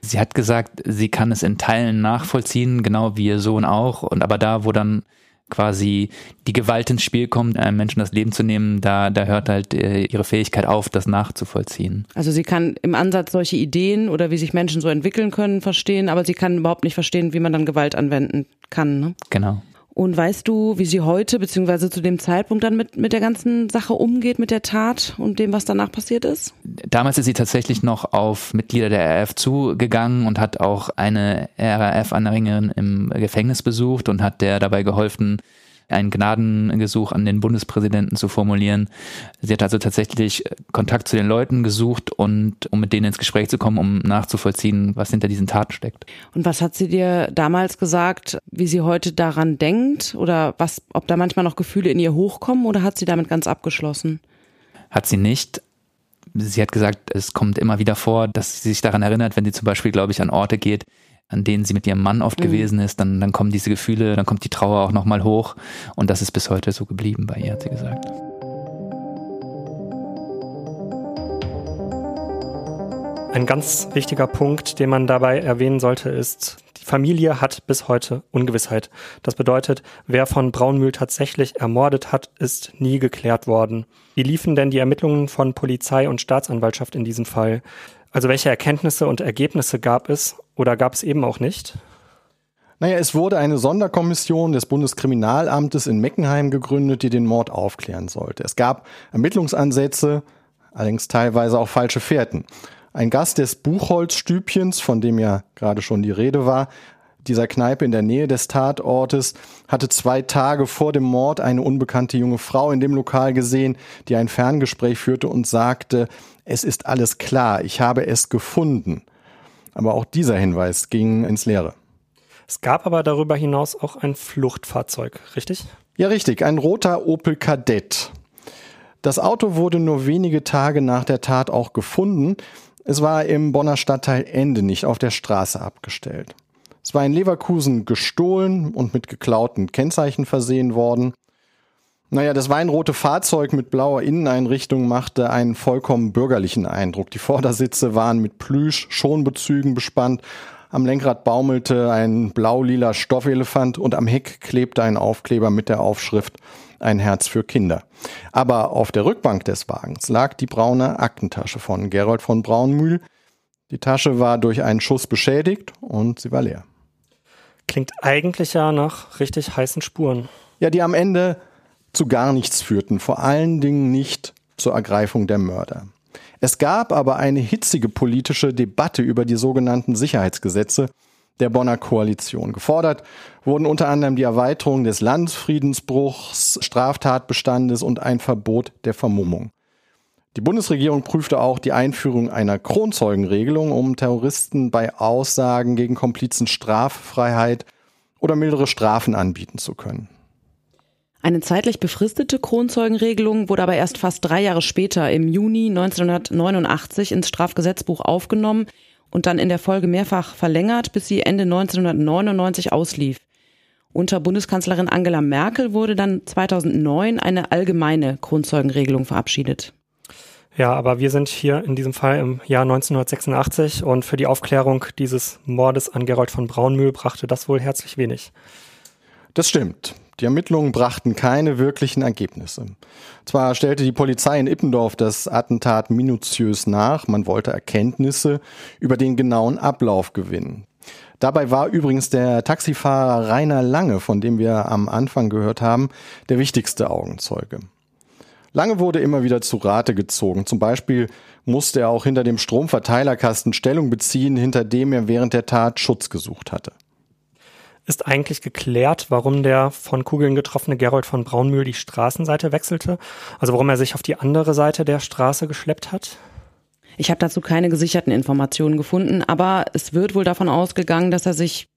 Sie 0.00 0.18
hat 0.18 0.34
gesagt, 0.34 0.82
sie 0.86 1.10
kann 1.10 1.30
es 1.30 1.42
in 1.42 1.58
Teilen 1.58 2.00
nachvollziehen, 2.00 2.82
genau 2.82 3.18
wie 3.18 3.26
ihr 3.26 3.38
Sohn 3.38 3.66
auch. 3.66 4.02
Und 4.02 4.22
aber 4.22 4.38
da, 4.38 4.64
wo 4.64 4.72
dann 4.72 5.02
quasi 5.50 6.08
die 6.46 6.52
Gewalt 6.52 6.90
ins 6.90 7.02
Spiel 7.02 7.28
kommt, 7.28 7.58
einem 7.58 7.76
Menschen 7.76 8.00
das 8.00 8.12
Leben 8.12 8.32
zu 8.32 8.42
nehmen, 8.42 8.80
da, 8.80 9.10
da 9.10 9.24
hört 9.24 9.48
halt 9.48 9.74
äh, 9.74 10.04
ihre 10.04 10.24
Fähigkeit 10.24 10.66
auf, 10.66 10.88
das 10.88 11.06
nachzuvollziehen. 11.06 12.06
Also 12.14 12.30
sie 12.30 12.42
kann 12.42 12.76
im 12.82 12.94
Ansatz 12.94 13.32
solche 13.32 13.56
Ideen 13.56 14.08
oder 14.08 14.30
wie 14.30 14.38
sich 14.38 14.52
Menschen 14.52 14.80
so 14.80 14.88
entwickeln 14.88 15.30
können 15.30 15.60
verstehen, 15.60 16.08
aber 16.08 16.24
sie 16.24 16.34
kann 16.34 16.58
überhaupt 16.58 16.84
nicht 16.84 16.94
verstehen, 16.94 17.32
wie 17.32 17.40
man 17.40 17.52
dann 17.52 17.66
Gewalt 17.66 17.94
anwenden 17.94 18.46
kann. 18.70 19.00
Ne? 19.00 19.14
Genau. 19.30 19.62
Und 19.92 20.16
weißt 20.16 20.46
du, 20.46 20.78
wie 20.78 20.84
sie 20.84 21.00
heute 21.00 21.38
beziehungsweise 21.38 21.90
zu 21.90 22.00
dem 22.00 22.18
Zeitpunkt 22.18 22.62
dann 22.62 22.76
mit, 22.76 22.96
mit 22.96 23.12
der 23.12 23.20
ganzen 23.20 23.68
Sache 23.68 23.92
umgeht, 23.92 24.38
mit 24.38 24.50
der 24.50 24.62
Tat 24.62 25.14
und 25.18 25.38
dem, 25.38 25.52
was 25.52 25.64
danach 25.64 25.90
passiert 25.90 26.24
ist? 26.24 26.54
Damals 26.64 27.18
ist 27.18 27.24
sie 27.24 27.32
tatsächlich 27.32 27.82
noch 27.82 28.12
auf 28.12 28.54
Mitglieder 28.54 28.88
der 28.88 29.20
RAF 29.20 29.34
zugegangen 29.34 30.26
und 30.26 30.38
hat 30.38 30.60
auch 30.60 30.90
eine 30.90 31.48
RAF-Anhängerin 31.58 32.72
im 32.76 33.10
Gefängnis 33.10 33.62
besucht 33.62 34.08
und 34.08 34.22
hat 34.22 34.40
der 34.40 34.60
dabei 34.60 34.84
geholfen, 34.84 35.42
ein 35.92 36.10
Gnadengesuch 36.10 37.12
an 37.12 37.24
den 37.24 37.40
Bundespräsidenten 37.40 38.16
zu 38.16 38.28
formulieren. 38.28 38.88
Sie 39.40 39.52
hat 39.52 39.62
also 39.62 39.78
tatsächlich 39.78 40.44
Kontakt 40.72 41.08
zu 41.08 41.16
den 41.16 41.26
Leuten 41.26 41.62
gesucht 41.62 42.10
und 42.10 42.70
um 42.72 42.80
mit 42.80 42.92
denen 42.92 43.06
ins 43.06 43.18
Gespräch 43.18 43.48
zu 43.48 43.58
kommen, 43.58 43.78
um 43.78 43.98
nachzuvollziehen, 43.98 44.96
was 44.96 45.10
hinter 45.10 45.28
diesen 45.28 45.46
Taten 45.46 45.72
steckt. 45.72 46.06
Und 46.34 46.44
was 46.44 46.60
hat 46.60 46.74
sie 46.74 46.88
dir 46.88 47.30
damals 47.32 47.78
gesagt, 47.78 48.38
wie 48.50 48.66
sie 48.66 48.80
heute 48.80 49.12
daran 49.12 49.58
denkt 49.58 50.14
oder 50.14 50.54
was, 50.58 50.82
ob 50.92 51.06
da 51.06 51.16
manchmal 51.16 51.44
noch 51.44 51.56
Gefühle 51.56 51.90
in 51.90 51.98
ihr 51.98 52.14
hochkommen 52.14 52.66
oder 52.66 52.82
hat 52.82 52.98
sie 52.98 53.04
damit 53.04 53.28
ganz 53.28 53.46
abgeschlossen? 53.46 54.20
Hat 54.90 55.06
sie 55.06 55.16
nicht. 55.16 55.62
Sie 56.34 56.62
hat 56.62 56.70
gesagt, 56.70 57.10
es 57.14 57.32
kommt 57.32 57.58
immer 57.58 57.78
wieder 57.78 57.96
vor, 57.96 58.28
dass 58.28 58.62
sie 58.62 58.68
sich 58.68 58.80
daran 58.80 59.02
erinnert, 59.02 59.36
wenn 59.36 59.44
sie 59.44 59.52
zum 59.52 59.64
Beispiel, 59.64 59.90
glaube 59.90 60.12
ich, 60.12 60.20
an 60.22 60.30
Orte 60.30 60.58
geht, 60.58 60.84
an 61.30 61.44
denen 61.44 61.64
sie 61.64 61.74
mit 61.74 61.86
ihrem 61.86 62.02
Mann 62.02 62.20
oft 62.22 62.40
mhm. 62.40 62.44
gewesen 62.44 62.78
ist, 62.80 63.00
dann, 63.00 63.20
dann 63.20 63.32
kommen 63.32 63.50
diese 63.50 63.70
Gefühle, 63.70 64.16
dann 64.16 64.26
kommt 64.26 64.44
die 64.44 64.50
Trauer 64.50 64.80
auch 64.80 64.92
nochmal 64.92 65.24
hoch. 65.24 65.56
Und 65.96 66.10
das 66.10 66.20
ist 66.20 66.32
bis 66.32 66.50
heute 66.50 66.72
so 66.72 66.84
geblieben 66.84 67.26
bei 67.26 67.36
ihr, 67.36 67.52
hat 67.52 67.62
sie 67.62 67.70
gesagt. 67.70 68.04
Ein 73.32 73.46
ganz 73.46 73.88
wichtiger 73.94 74.26
Punkt, 74.26 74.80
den 74.80 74.90
man 74.90 75.06
dabei 75.06 75.38
erwähnen 75.38 75.78
sollte, 75.78 76.10
ist, 76.10 76.56
die 76.78 76.84
Familie 76.84 77.40
hat 77.40 77.64
bis 77.68 77.86
heute 77.86 78.24
Ungewissheit. 78.32 78.90
Das 79.22 79.36
bedeutet, 79.36 79.84
wer 80.08 80.26
von 80.26 80.50
Braunmühl 80.50 80.90
tatsächlich 80.90 81.60
ermordet 81.60 82.10
hat, 82.10 82.30
ist 82.40 82.72
nie 82.78 82.98
geklärt 82.98 83.46
worden. 83.46 83.86
Wie 84.16 84.24
liefen 84.24 84.56
denn 84.56 84.70
die 84.70 84.78
Ermittlungen 84.78 85.28
von 85.28 85.54
Polizei 85.54 86.08
und 86.08 86.20
Staatsanwaltschaft 86.20 86.96
in 86.96 87.04
diesem 87.04 87.24
Fall? 87.24 87.62
Also 88.10 88.28
welche 88.28 88.48
Erkenntnisse 88.48 89.06
und 89.06 89.20
Ergebnisse 89.20 89.78
gab 89.78 90.08
es 90.08 90.36
oder 90.56 90.76
gab 90.76 90.94
es 90.94 91.02
eben 91.02 91.24
auch 91.24 91.40
nicht? 91.40 91.78
Naja, 92.80 92.96
es 92.96 93.14
wurde 93.14 93.38
eine 93.38 93.58
Sonderkommission 93.58 94.52
des 94.52 94.66
Bundeskriminalamtes 94.66 95.86
in 95.86 96.00
Meckenheim 96.00 96.50
gegründet, 96.50 97.02
die 97.02 97.10
den 97.10 97.26
Mord 97.26 97.50
aufklären 97.50 98.08
sollte. 98.08 98.42
Es 98.42 98.56
gab 98.56 98.86
Ermittlungsansätze, 99.12 100.22
allerdings 100.72 101.06
teilweise 101.06 101.58
auch 101.58 101.68
falsche 101.68 102.00
Fährten. 102.00 102.46
Ein 102.92 103.10
Gast 103.10 103.38
des 103.38 103.54
Buchholzstübchens, 103.54 104.80
von 104.80 105.00
dem 105.00 105.18
ja 105.18 105.44
gerade 105.54 105.82
schon 105.82 106.02
die 106.02 106.10
Rede 106.10 106.46
war, 106.46 106.68
dieser 107.26 107.46
Kneipe 107.46 107.84
in 107.84 107.92
der 107.92 108.02
Nähe 108.02 108.28
des 108.28 108.48
Tatortes, 108.48 109.34
hatte 109.68 109.88
zwei 109.88 110.22
Tage 110.22 110.66
vor 110.66 110.92
dem 110.92 111.04
Mord 111.04 111.40
eine 111.40 111.62
unbekannte 111.62 112.16
junge 112.16 112.38
Frau 112.38 112.70
in 112.70 112.80
dem 112.80 112.94
Lokal 112.94 113.32
gesehen, 113.32 113.76
die 114.08 114.16
ein 114.16 114.28
Ferngespräch 114.28 114.98
führte 114.98 115.28
und 115.28 115.46
sagte, 115.46 116.08
es 116.44 116.64
ist 116.64 116.86
alles 116.86 117.18
klar, 117.18 117.64
ich 117.64 117.80
habe 117.80 118.06
es 118.06 118.28
gefunden. 118.28 119.02
Aber 119.74 119.94
auch 119.94 120.04
dieser 120.04 120.36
Hinweis 120.36 120.90
ging 120.90 121.24
ins 121.24 121.46
Leere. 121.46 121.74
Es 122.48 122.60
gab 122.60 122.84
aber 122.86 123.02
darüber 123.02 123.36
hinaus 123.36 123.80
auch 123.80 123.96
ein 123.96 124.16
Fluchtfahrzeug, 124.16 125.20
richtig? 125.36 125.64
Ja, 125.96 126.08
richtig, 126.08 126.42
ein 126.44 126.58
roter 126.58 127.06
Opel 127.06 127.36
Kadett. 127.36 128.10
Das 129.02 129.18
Auto 129.18 129.54
wurde 129.54 129.78
nur 129.78 130.06
wenige 130.06 130.44
Tage 130.44 130.82
nach 130.82 131.04
der 131.04 131.20
Tat 131.20 131.50
auch 131.50 131.72
gefunden. 131.72 132.36
Es 132.84 133.00
war 133.00 133.24
im 133.24 133.52
Bonner 133.52 133.76
Stadtteil 133.76 134.24
Ende 134.24 134.62
nicht 134.62 134.84
auf 134.84 134.98
der 134.98 135.10
Straße 135.10 135.60
abgestellt. 135.60 136.34
Es 136.82 136.94
war 136.94 137.04
in 137.04 137.12
Leverkusen 137.12 137.84
gestohlen 137.84 138.74
und 138.74 138.94
mit 138.94 139.06
geklauten 139.06 139.70
Kennzeichen 139.72 140.24
versehen 140.24 140.74
worden. 140.74 141.14
Naja, 142.12 142.32
das 142.34 142.48
weinrote 142.48 142.92
Fahrzeug 142.92 143.52
mit 143.52 143.70
blauer 143.70 144.02
Inneneinrichtung 144.02 144.88
machte 144.88 145.30
einen 145.30 145.54
vollkommen 145.54 146.12
bürgerlichen 146.12 146.66
Eindruck. 146.66 147.10
Die 147.10 147.18
Vordersitze 147.18 147.94
waren 147.94 148.18
mit 148.18 148.38
Plüsch-Schonbezügen 148.38 149.74
bespannt. 149.74 150.22
Am 150.70 150.86
Lenkrad 150.86 151.22
baumelte 151.22 151.90
ein 151.92 152.30
blau-lila 152.30 152.94
Stoffelefant 152.94 153.78
und 153.78 153.94
am 153.94 154.08
Heck 154.08 154.40
klebte 154.40 154.82
ein 154.82 154.96
Aufkleber 154.96 155.50
mit 155.50 155.68
der 155.68 155.80
Aufschrift 155.80 156.38
ein 156.80 156.98
Herz 156.98 157.28
für 157.28 157.44
Kinder. 157.44 157.84
Aber 158.32 158.70
auf 158.72 158.90
der 158.90 159.04
Rückbank 159.04 159.44
des 159.44 159.68
Wagens 159.68 160.08
lag 160.08 160.34
die 160.34 160.46
braune 160.46 160.98
Aktentasche 160.98 161.58
von 161.58 161.90
Gerold 161.90 162.22
von 162.22 162.42
Braunmühl. 162.42 163.00
Die 163.70 163.78
Tasche 163.78 164.18
war 164.18 164.38
durch 164.38 164.62
einen 164.62 164.80
Schuss 164.80 165.06
beschädigt 165.06 165.72
und 165.80 166.18
sie 166.18 166.32
war 166.32 166.42
leer. 166.42 166.64
Klingt 167.70 167.92
eigentlich 168.02 168.52
ja 168.52 168.72
nach 168.72 169.20
richtig 169.20 169.56
heißen 169.56 169.80
Spuren. 169.80 170.28
Ja, 170.58 170.70
die 170.70 170.82
am 170.82 170.92
Ende 170.92 171.36
zu 171.92 172.06
gar 172.06 172.32
nichts 172.32 172.62
führten, 172.62 172.98
vor 172.98 173.20
allen 173.20 173.60
Dingen 173.60 173.92
nicht 173.92 174.34
zur 174.56 174.74
Ergreifung 174.74 175.28
der 175.28 175.38
Mörder. 175.38 175.86
Es 176.40 176.58
gab 176.58 176.90
aber 176.90 177.14
eine 177.14 177.38
hitzige 177.38 177.88
politische 177.88 178.52
Debatte 178.52 179.02
über 179.02 179.24
die 179.24 179.36
sogenannten 179.36 179.94
Sicherheitsgesetze 179.94 180.90
der 181.38 181.48
Bonner 181.48 181.76
Koalition. 181.76 182.52
Gefordert 182.52 183.04
wurden 183.44 183.66
unter 183.66 183.86
anderem 183.86 184.16
die 184.16 184.24
Erweiterung 184.24 184.82
des 184.82 185.00
Landesfriedensbruchs, 185.00 186.58
Straftatbestandes 186.60 187.84
und 187.84 188.02
ein 188.02 188.18
Verbot 188.18 188.72
der 188.84 188.94
Vermummung. 188.94 189.52
Die 190.36 190.40
Bundesregierung 190.40 191.02
prüfte 191.02 191.40
auch 191.40 191.58
die 191.58 191.72
Einführung 191.72 192.30
einer 192.30 192.58
Kronzeugenregelung, 192.60 193.72
um 193.72 193.96
Terroristen 193.96 194.70
bei 194.70 194.94
Aussagen 194.94 195.74
gegen 195.74 195.96
Komplizen 195.96 196.46
Straffreiheit 196.46 197.64
oder 198.20 198.36
mildere 198.36 198.68
Strafen 198.68 199.16
anbieten 199.16 199.58
zu 199.58 199.74
können. 199.74 200.08
Eine 201.22 201.40
zeitlich 201.40 201.80
befristete 201.80 202.38
Kronzeugenregelung 202.38 203.48
wurde 203.48 203.64
aber 203.64 203.74
erst 203.74 203.98
fast 203.98 204.24
drei 204.24 204.40
Jahre 204.40 204.62
später 204.62 205.10
im 205.10 205.28
Juni 205.28 205.66
1989 205.68 207.12
ins 207.12 207.28
Strafgesetzbuch 207.28 208.00
aufgenommen 208.00 208.66
und 209.10 209.26
dann 209.26 209.38
in 209.38 209.48
der 209.48 209.58
Folge 209.58 209.88
mehrfach 209.88 210.34
verlängert, 210.34 210.92
bis 210.92 211.08
sie 211.08 211.22
Ende 211.22 211.42
1999 211.42 212.72
auslief. 212.72 213.18
Unter 213.92 214.20
Bundeskanzlerin 214.20 214.88
Angela 214.88 215.20
Merkel 215.20 215.72
wurde 215.72 215.96
dann 215.96 216.22
2009 216.24 217.18
eine 217.18 217.50
allgemeine 217.50 218.16
Kronzeugenregelung 218.20 219.04
verabschiedet. 219.04 219.74
Ja, 220.60 220.74
aber 220.74 220.98
wir 220.98 221.08
sind 221.08 221.30
hier 221.30 221.64
in 221.64 221.74
diesem 221.74 221.94
Fall 221.94 222.18
im 222.18 222.42
Jahr 222.44 222.64
1986 222.64 223.82
und 223.82 224.04
für 224.04 224.18
die 224.18 224.26
Aufklärung 224.26 224.84
dieses 224.98 225.40
Mordes 225.46 225.88
an 225.88 226.04
Gerold 226.04 226.30
von 226.30 226.48
Braunmühl 226.48 226.92
brachte 226.92 227.26
das 227.26 227.48
wohl 227.48 227.58
herzlich 227.58 227.96
wenig. 227.96 228.30
Das 229.32 229.48
stimmt. 229.48 229.94
Die 230.20 230.26
Ermittlungen 230.26 230.70
brachten 230.70 231.16
keine 231.16 231.56
wirklichen 231.56 232.02
Ergebnisse. 232.02 232.66
Zwar 233.24 233.54
stellte 233.54 233.84
die 233.84 233.92
Polizei 233.92 234.38
in 234.38 234.46
Ippendorf 234.46 234.96
das 234.96 235.28
Attentat 235.28 235.88
minutiös 235.88 236.66
nach, 236.66 237.08
man 237.08 237.26
wollte 237.26 237.52
Erkenntnisse 237.52 238.42
über 238.80 238.98
den 238.98 239.16
genauen 239.16 239.56
Ablauf 239.56 240.12
gewinnen. 240.12 240.66
Dabei 241.20 241.50
war 241.50 241.68
übrigens 241.68 242.10
der 242.10 242.44
Taxifahrer 242.44 243.30
Rainer 243.30 243.62
Lange, 243.62 243.98
von 243.98 244.20
dem 244.20 244.36
wir 244.36 244.66
am 244.70 244.90
Anfang 244.90 245.30
gehört 245.30 245.62
haben, 245.62 245.88
der 246.28 246.38
wichtigste 246.38 246.90
Augenzeuge. 246.90 247.60
Lange 248.52 248.80
wurde 248.80 248.98
immer 248.98 249.22
wieder 249.22 249.40
zu 249.40 249.58
Rate 249.58 249.94
gezogen. 249.94 250.44
Zum 250.44 250.58
Beispiel 250.58 251.06
musste 251.44 251.80
er 251.80 251.88
auch 251.88 252.04
hinter 252.04 252.24
dem 252.24 252.38
Stromverteilerkasten 252.38 253.52
Stellung 253.52 253.90
beziehen, 253.90 254.36
hinter 254.36 254.64
dem 254.64 254.92
er 254.92 255.06
während 255.06 255.32
der 255.32 255.46
Tat 255.46 255.78
Schutz 255.78 256.10
gesucht 256.10 256.50
hatte. 256.50 256.72
Ist 257.86 258.06
eigentlich 258.06 258.40
geklärt, 258.40 259.06
warum 259.08 259.42
der 259.42 259.70
von 259.70 260.04
Kugeln 260.04 260.34
getroffene 260.34 260.76
Gerold 260.76 261.06
von 261.06 261.24
Braunmühl 261.24 261.64
die 261.64 261.74
Straßenseite 261.74 262.52
wechselte? 262.52 262.98
Also 263.38 263.52
warum 263.52 263.68
er 263.68 263.76
sich 263.76 263.94
auf 263.94 264.02
die 264.02 264.16
andere 264.16 264.52
Seite 264.54 264.84
der 264.84 265.00
Straße 265.00 265.46
geschleppt 265.46 265.92
hat? 265.92 266.18
Ich 266.96 267.10
habe 267.10 267.18
dazu 267.18 267.40
keine 267.40 267.68
gesicherten 267.68 268.12
Informationen 268.12 268.76
gefunden, 268.76 269.22
aber 269.22 269.64
es 269.72 269.94
wird 269.94 270.14
wohl 270.14 270.24
davon 270.24 270.48
ausgegangen, 270.48 271.10
dass 271.10 271.24
er 271.24 271.34
sich 271.34 271.68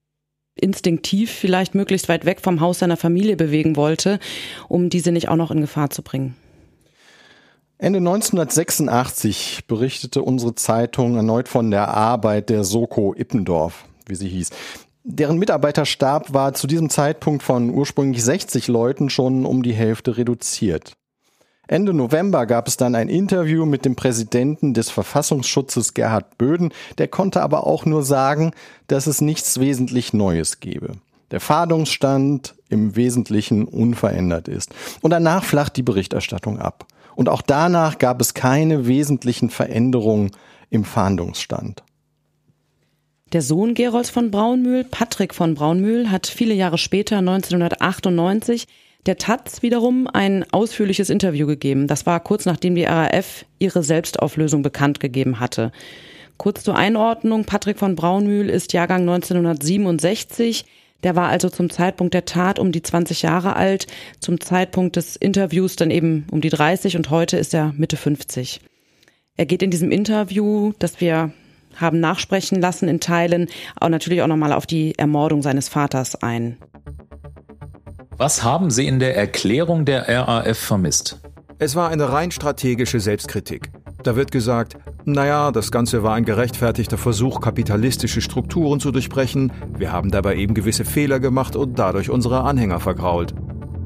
instinktiv 0.60 1.32
vielleicht 1.32 1.76
möglichst 1.76 2.10
weit 2.10 2.26
weg 2.26 2.42
vom 2.42 2.60
Haus 2.62 2.80
seiner 2.80 2.98
Familie 2.98 3.38
bewegen 3.38 3.76
wollte, 3.76 4.20
um 4.68 4.90
diese 4.90 5.12
nicht 5.12 5.30
auch 5.30 5.36
noch 5.36 5.52
in 5.52 5.62
Gefahr 5.62 5.90
zu 5.90 6.04
bringen. 6.04 6.36
Ende 7.84 7.98
1986 7.98 9.66
berichtete 9.68 10.22
unsere 10.22 10.56
Zeitung 10.56 11.18
erneut 11.18 11.50
von 11.50 11.70
der 11.70 11.90
Arbeit 11.90 12.50
der 12.50 12.64
Soko 12.64 13.14
Ippendorf, 13.14 13.84
wie 14.08 14.16
sie 14.16 14.30
hieß. 14.30 14.52
Deren 15.04 15.38
Mitarbeiterstab 15.38 16.34
war 16.34 16.54
zu 16.54 16.66
diesem 16.66 16.90
Zeitpunkt 16.90 17.44
von 17.44 17.70
ursprünglich 17.72 18.24
60 18.24 18.70
Leuten 18.70 19.10
schon 19.10 19.46
um 19.46 19.64
die 19.64 19.74
Hälfte 19.74 20.16
reduziert. 20.16 20.94
Ende 21.68 21.94
November 21.94 22.46
gab 22.46 22.70
es 22.70 22.78
dann 22.78 22.96
ein 22.96 23.10
Interview 23.10 23.66
mit 23.66 23.84
dem 23.84 23.98
Präsidenten 23.98 24.74
des 24.74 24.90
Verfassungsschutzes 24.90 25.94
Gerhard 25.94 26.38
Böden, 26.38 26.72
der 27.00 27.10
konnte 27.10 27.42
aber 27.42 27.68
auch 27.68 27.84
nur 27.84 28.04
sagen, 28.04 28.54
dass 28.88 29.08
es 29.08 29.20
nichts 29.20 29.60
wesentlich 29.60 30.14
Neues 30.14 30.62
gebe. 30.62 30.94
Der 31.32 31.42
Fahndungsstand 31.42 32.56
im 32.70 32.96
Wesentlichen 32.96 33.66
unverändert 33.66 34.48
ist. 34.48 34.74
Und 35.02 35.12
danach 35.12 35.44
flacht 35.44 35.76
die 35.76 35.84
Berichterstattung 35.84 36.60
ab. 36.60 36.88
Und 37.16 37.30
auch 37.30 37.42
danach 37.42 37.98
gab 38.00 38.22
es 38.22 38.34
keine 38.34 38.88
wesentlichen 38.88 39.50
Veränderungen 39.50 40.32
im 40.70 40.86
Fahndungsstand. 40.86 41.84
Der 43.34 43.42
Sohn 43.42 43.74
Gerolds 43.74 44.12
von 44.12 44.30
Braunmühl, 44.30 44.84
Patrick 44.84 45.34
von 45.34 45.56
Braunmühl, 45.56 46.12
hat 46.12 46.28
viele 46.28 46.54
Jahre 46.54 46.78
später, 46.78 47.18
1998, 47.18 48.68
der 49.06 49.18
Taz 49.18 49.64
wiederum 49.64 50.08
ein 50.08 50.46
ausführliches 50.52 51.10
Interview 51.10 51.48
gegeben. 51.48 51.88
Das 51.88 52.06
war 52.06 52.20
kurz 52.20 52.46
nachdem 52.46 52.76
die 52.76 52.86
RAF 52.86 53.46
ihre 53.60 53.84
Selbstauflösung 53.84 54.62
bekannt 54.62 55.00
gegeben 55.00 55.40
hatte. 55.40 55.72
Kurz 56.38 56.64
zur 56.64 56.76
Einordnung, 56.76 57.46
Patrick 57.46 57.80
von 57.80 57.96
Braunmühl 57.96 58.50
ist 58.50 58.74
Jahrgang 58.74 59.02
1967. 59.02 60.66
Der 61.04 61.16
war 61.16 61.28
also 61.28 61.50
zum 61.50 61.70
Zeitpunkt 61.70 62.14
der 62.14 62.26
Tat 62.26 62.60
um 62.60 62.72
die 62.72 62.82
20 62.82 63.22
Jahre 63.22 63.56
alt, 63.56 63.88
zum 64.20 64.40
Zeitpunkt 64.40 64.96
des 64.96 65.16
Interviews 65.16 65.76
dann 65.76 65.92
eben 65.92 66.26
um 66.32 66.40
die 66.40 66.50
30 66.50 66.96
und 66.96 67.10
heute 67.10 67.38
ist 67.38 67.54
er 67.54 67.74
Mitte 67.76 67.98
50. 67.98 68.62
Er 69.36 69.46
geht 69.46 69.62
in 69.64 69.72
diesem 69.72 69.92
Interview, 69.92 70.74
das 70.80 71.02
wir 71.02 71.34
haben 71.76 72.00
nachsprechen 72.00 72.62
lassen 72.62 72.88
in 72.88 73.00
Teilen, 73.00 73.48
auch 73.80 73.90
natürlich 73.90 74.22
auch 74.22 74.28
nochmal 74.28 74.54
auf 74.54 74.66
die 74.66 74.98
Ermordung 74.98 75.42
seines 75.42 75.70
Vaters 75.70 76.16
ein. 76.22 76.58
Was 78.16 78.44
haben 78.44 78.70
Sie 78.70 78.88
in 78.88 79.00
der 79.00 79.18
Erklärung 79.18 79.86
der 79.86 80.08
RAF 80.08 80.58
vermisst? 80.58 81.20
Es 81.58 81.76
war 81.76 81.90
eine 81.90 82.12
rein 82.12 82.32
strategische 82.32 83.00
Selbstkritik. 83.00 83.72
Da 84.04 84.18
wird 84.18 84.32
gesagt, 84.32 84.78
naja, 85.06 85.52
das 85.52 85.72
Ganze 85.72 86.04
war 86.04 86.16
ein 86.16 86.26
gerechtfertigter 86.26 86.98
Versuch, 86.98 87.40
kapitalistische 87.40 88.20
Strukturen 88.20 88.82
zu 88.82 88.92
durchbrechen. 88.92 89.54
Wir 89.78 89.94
haben 89.94 90.12
dabei 90.12 90.36
eben 90.36 90.54
gewisse 90.54 90.84
Fehler 90.84 91.22
gemacht 91.22 91.56
und 91.56 91.80
dadurch 91.80 92.10
unsere 92.10 92.42
Anhänger 92.42 92.82
vergrault. 92.82 93.34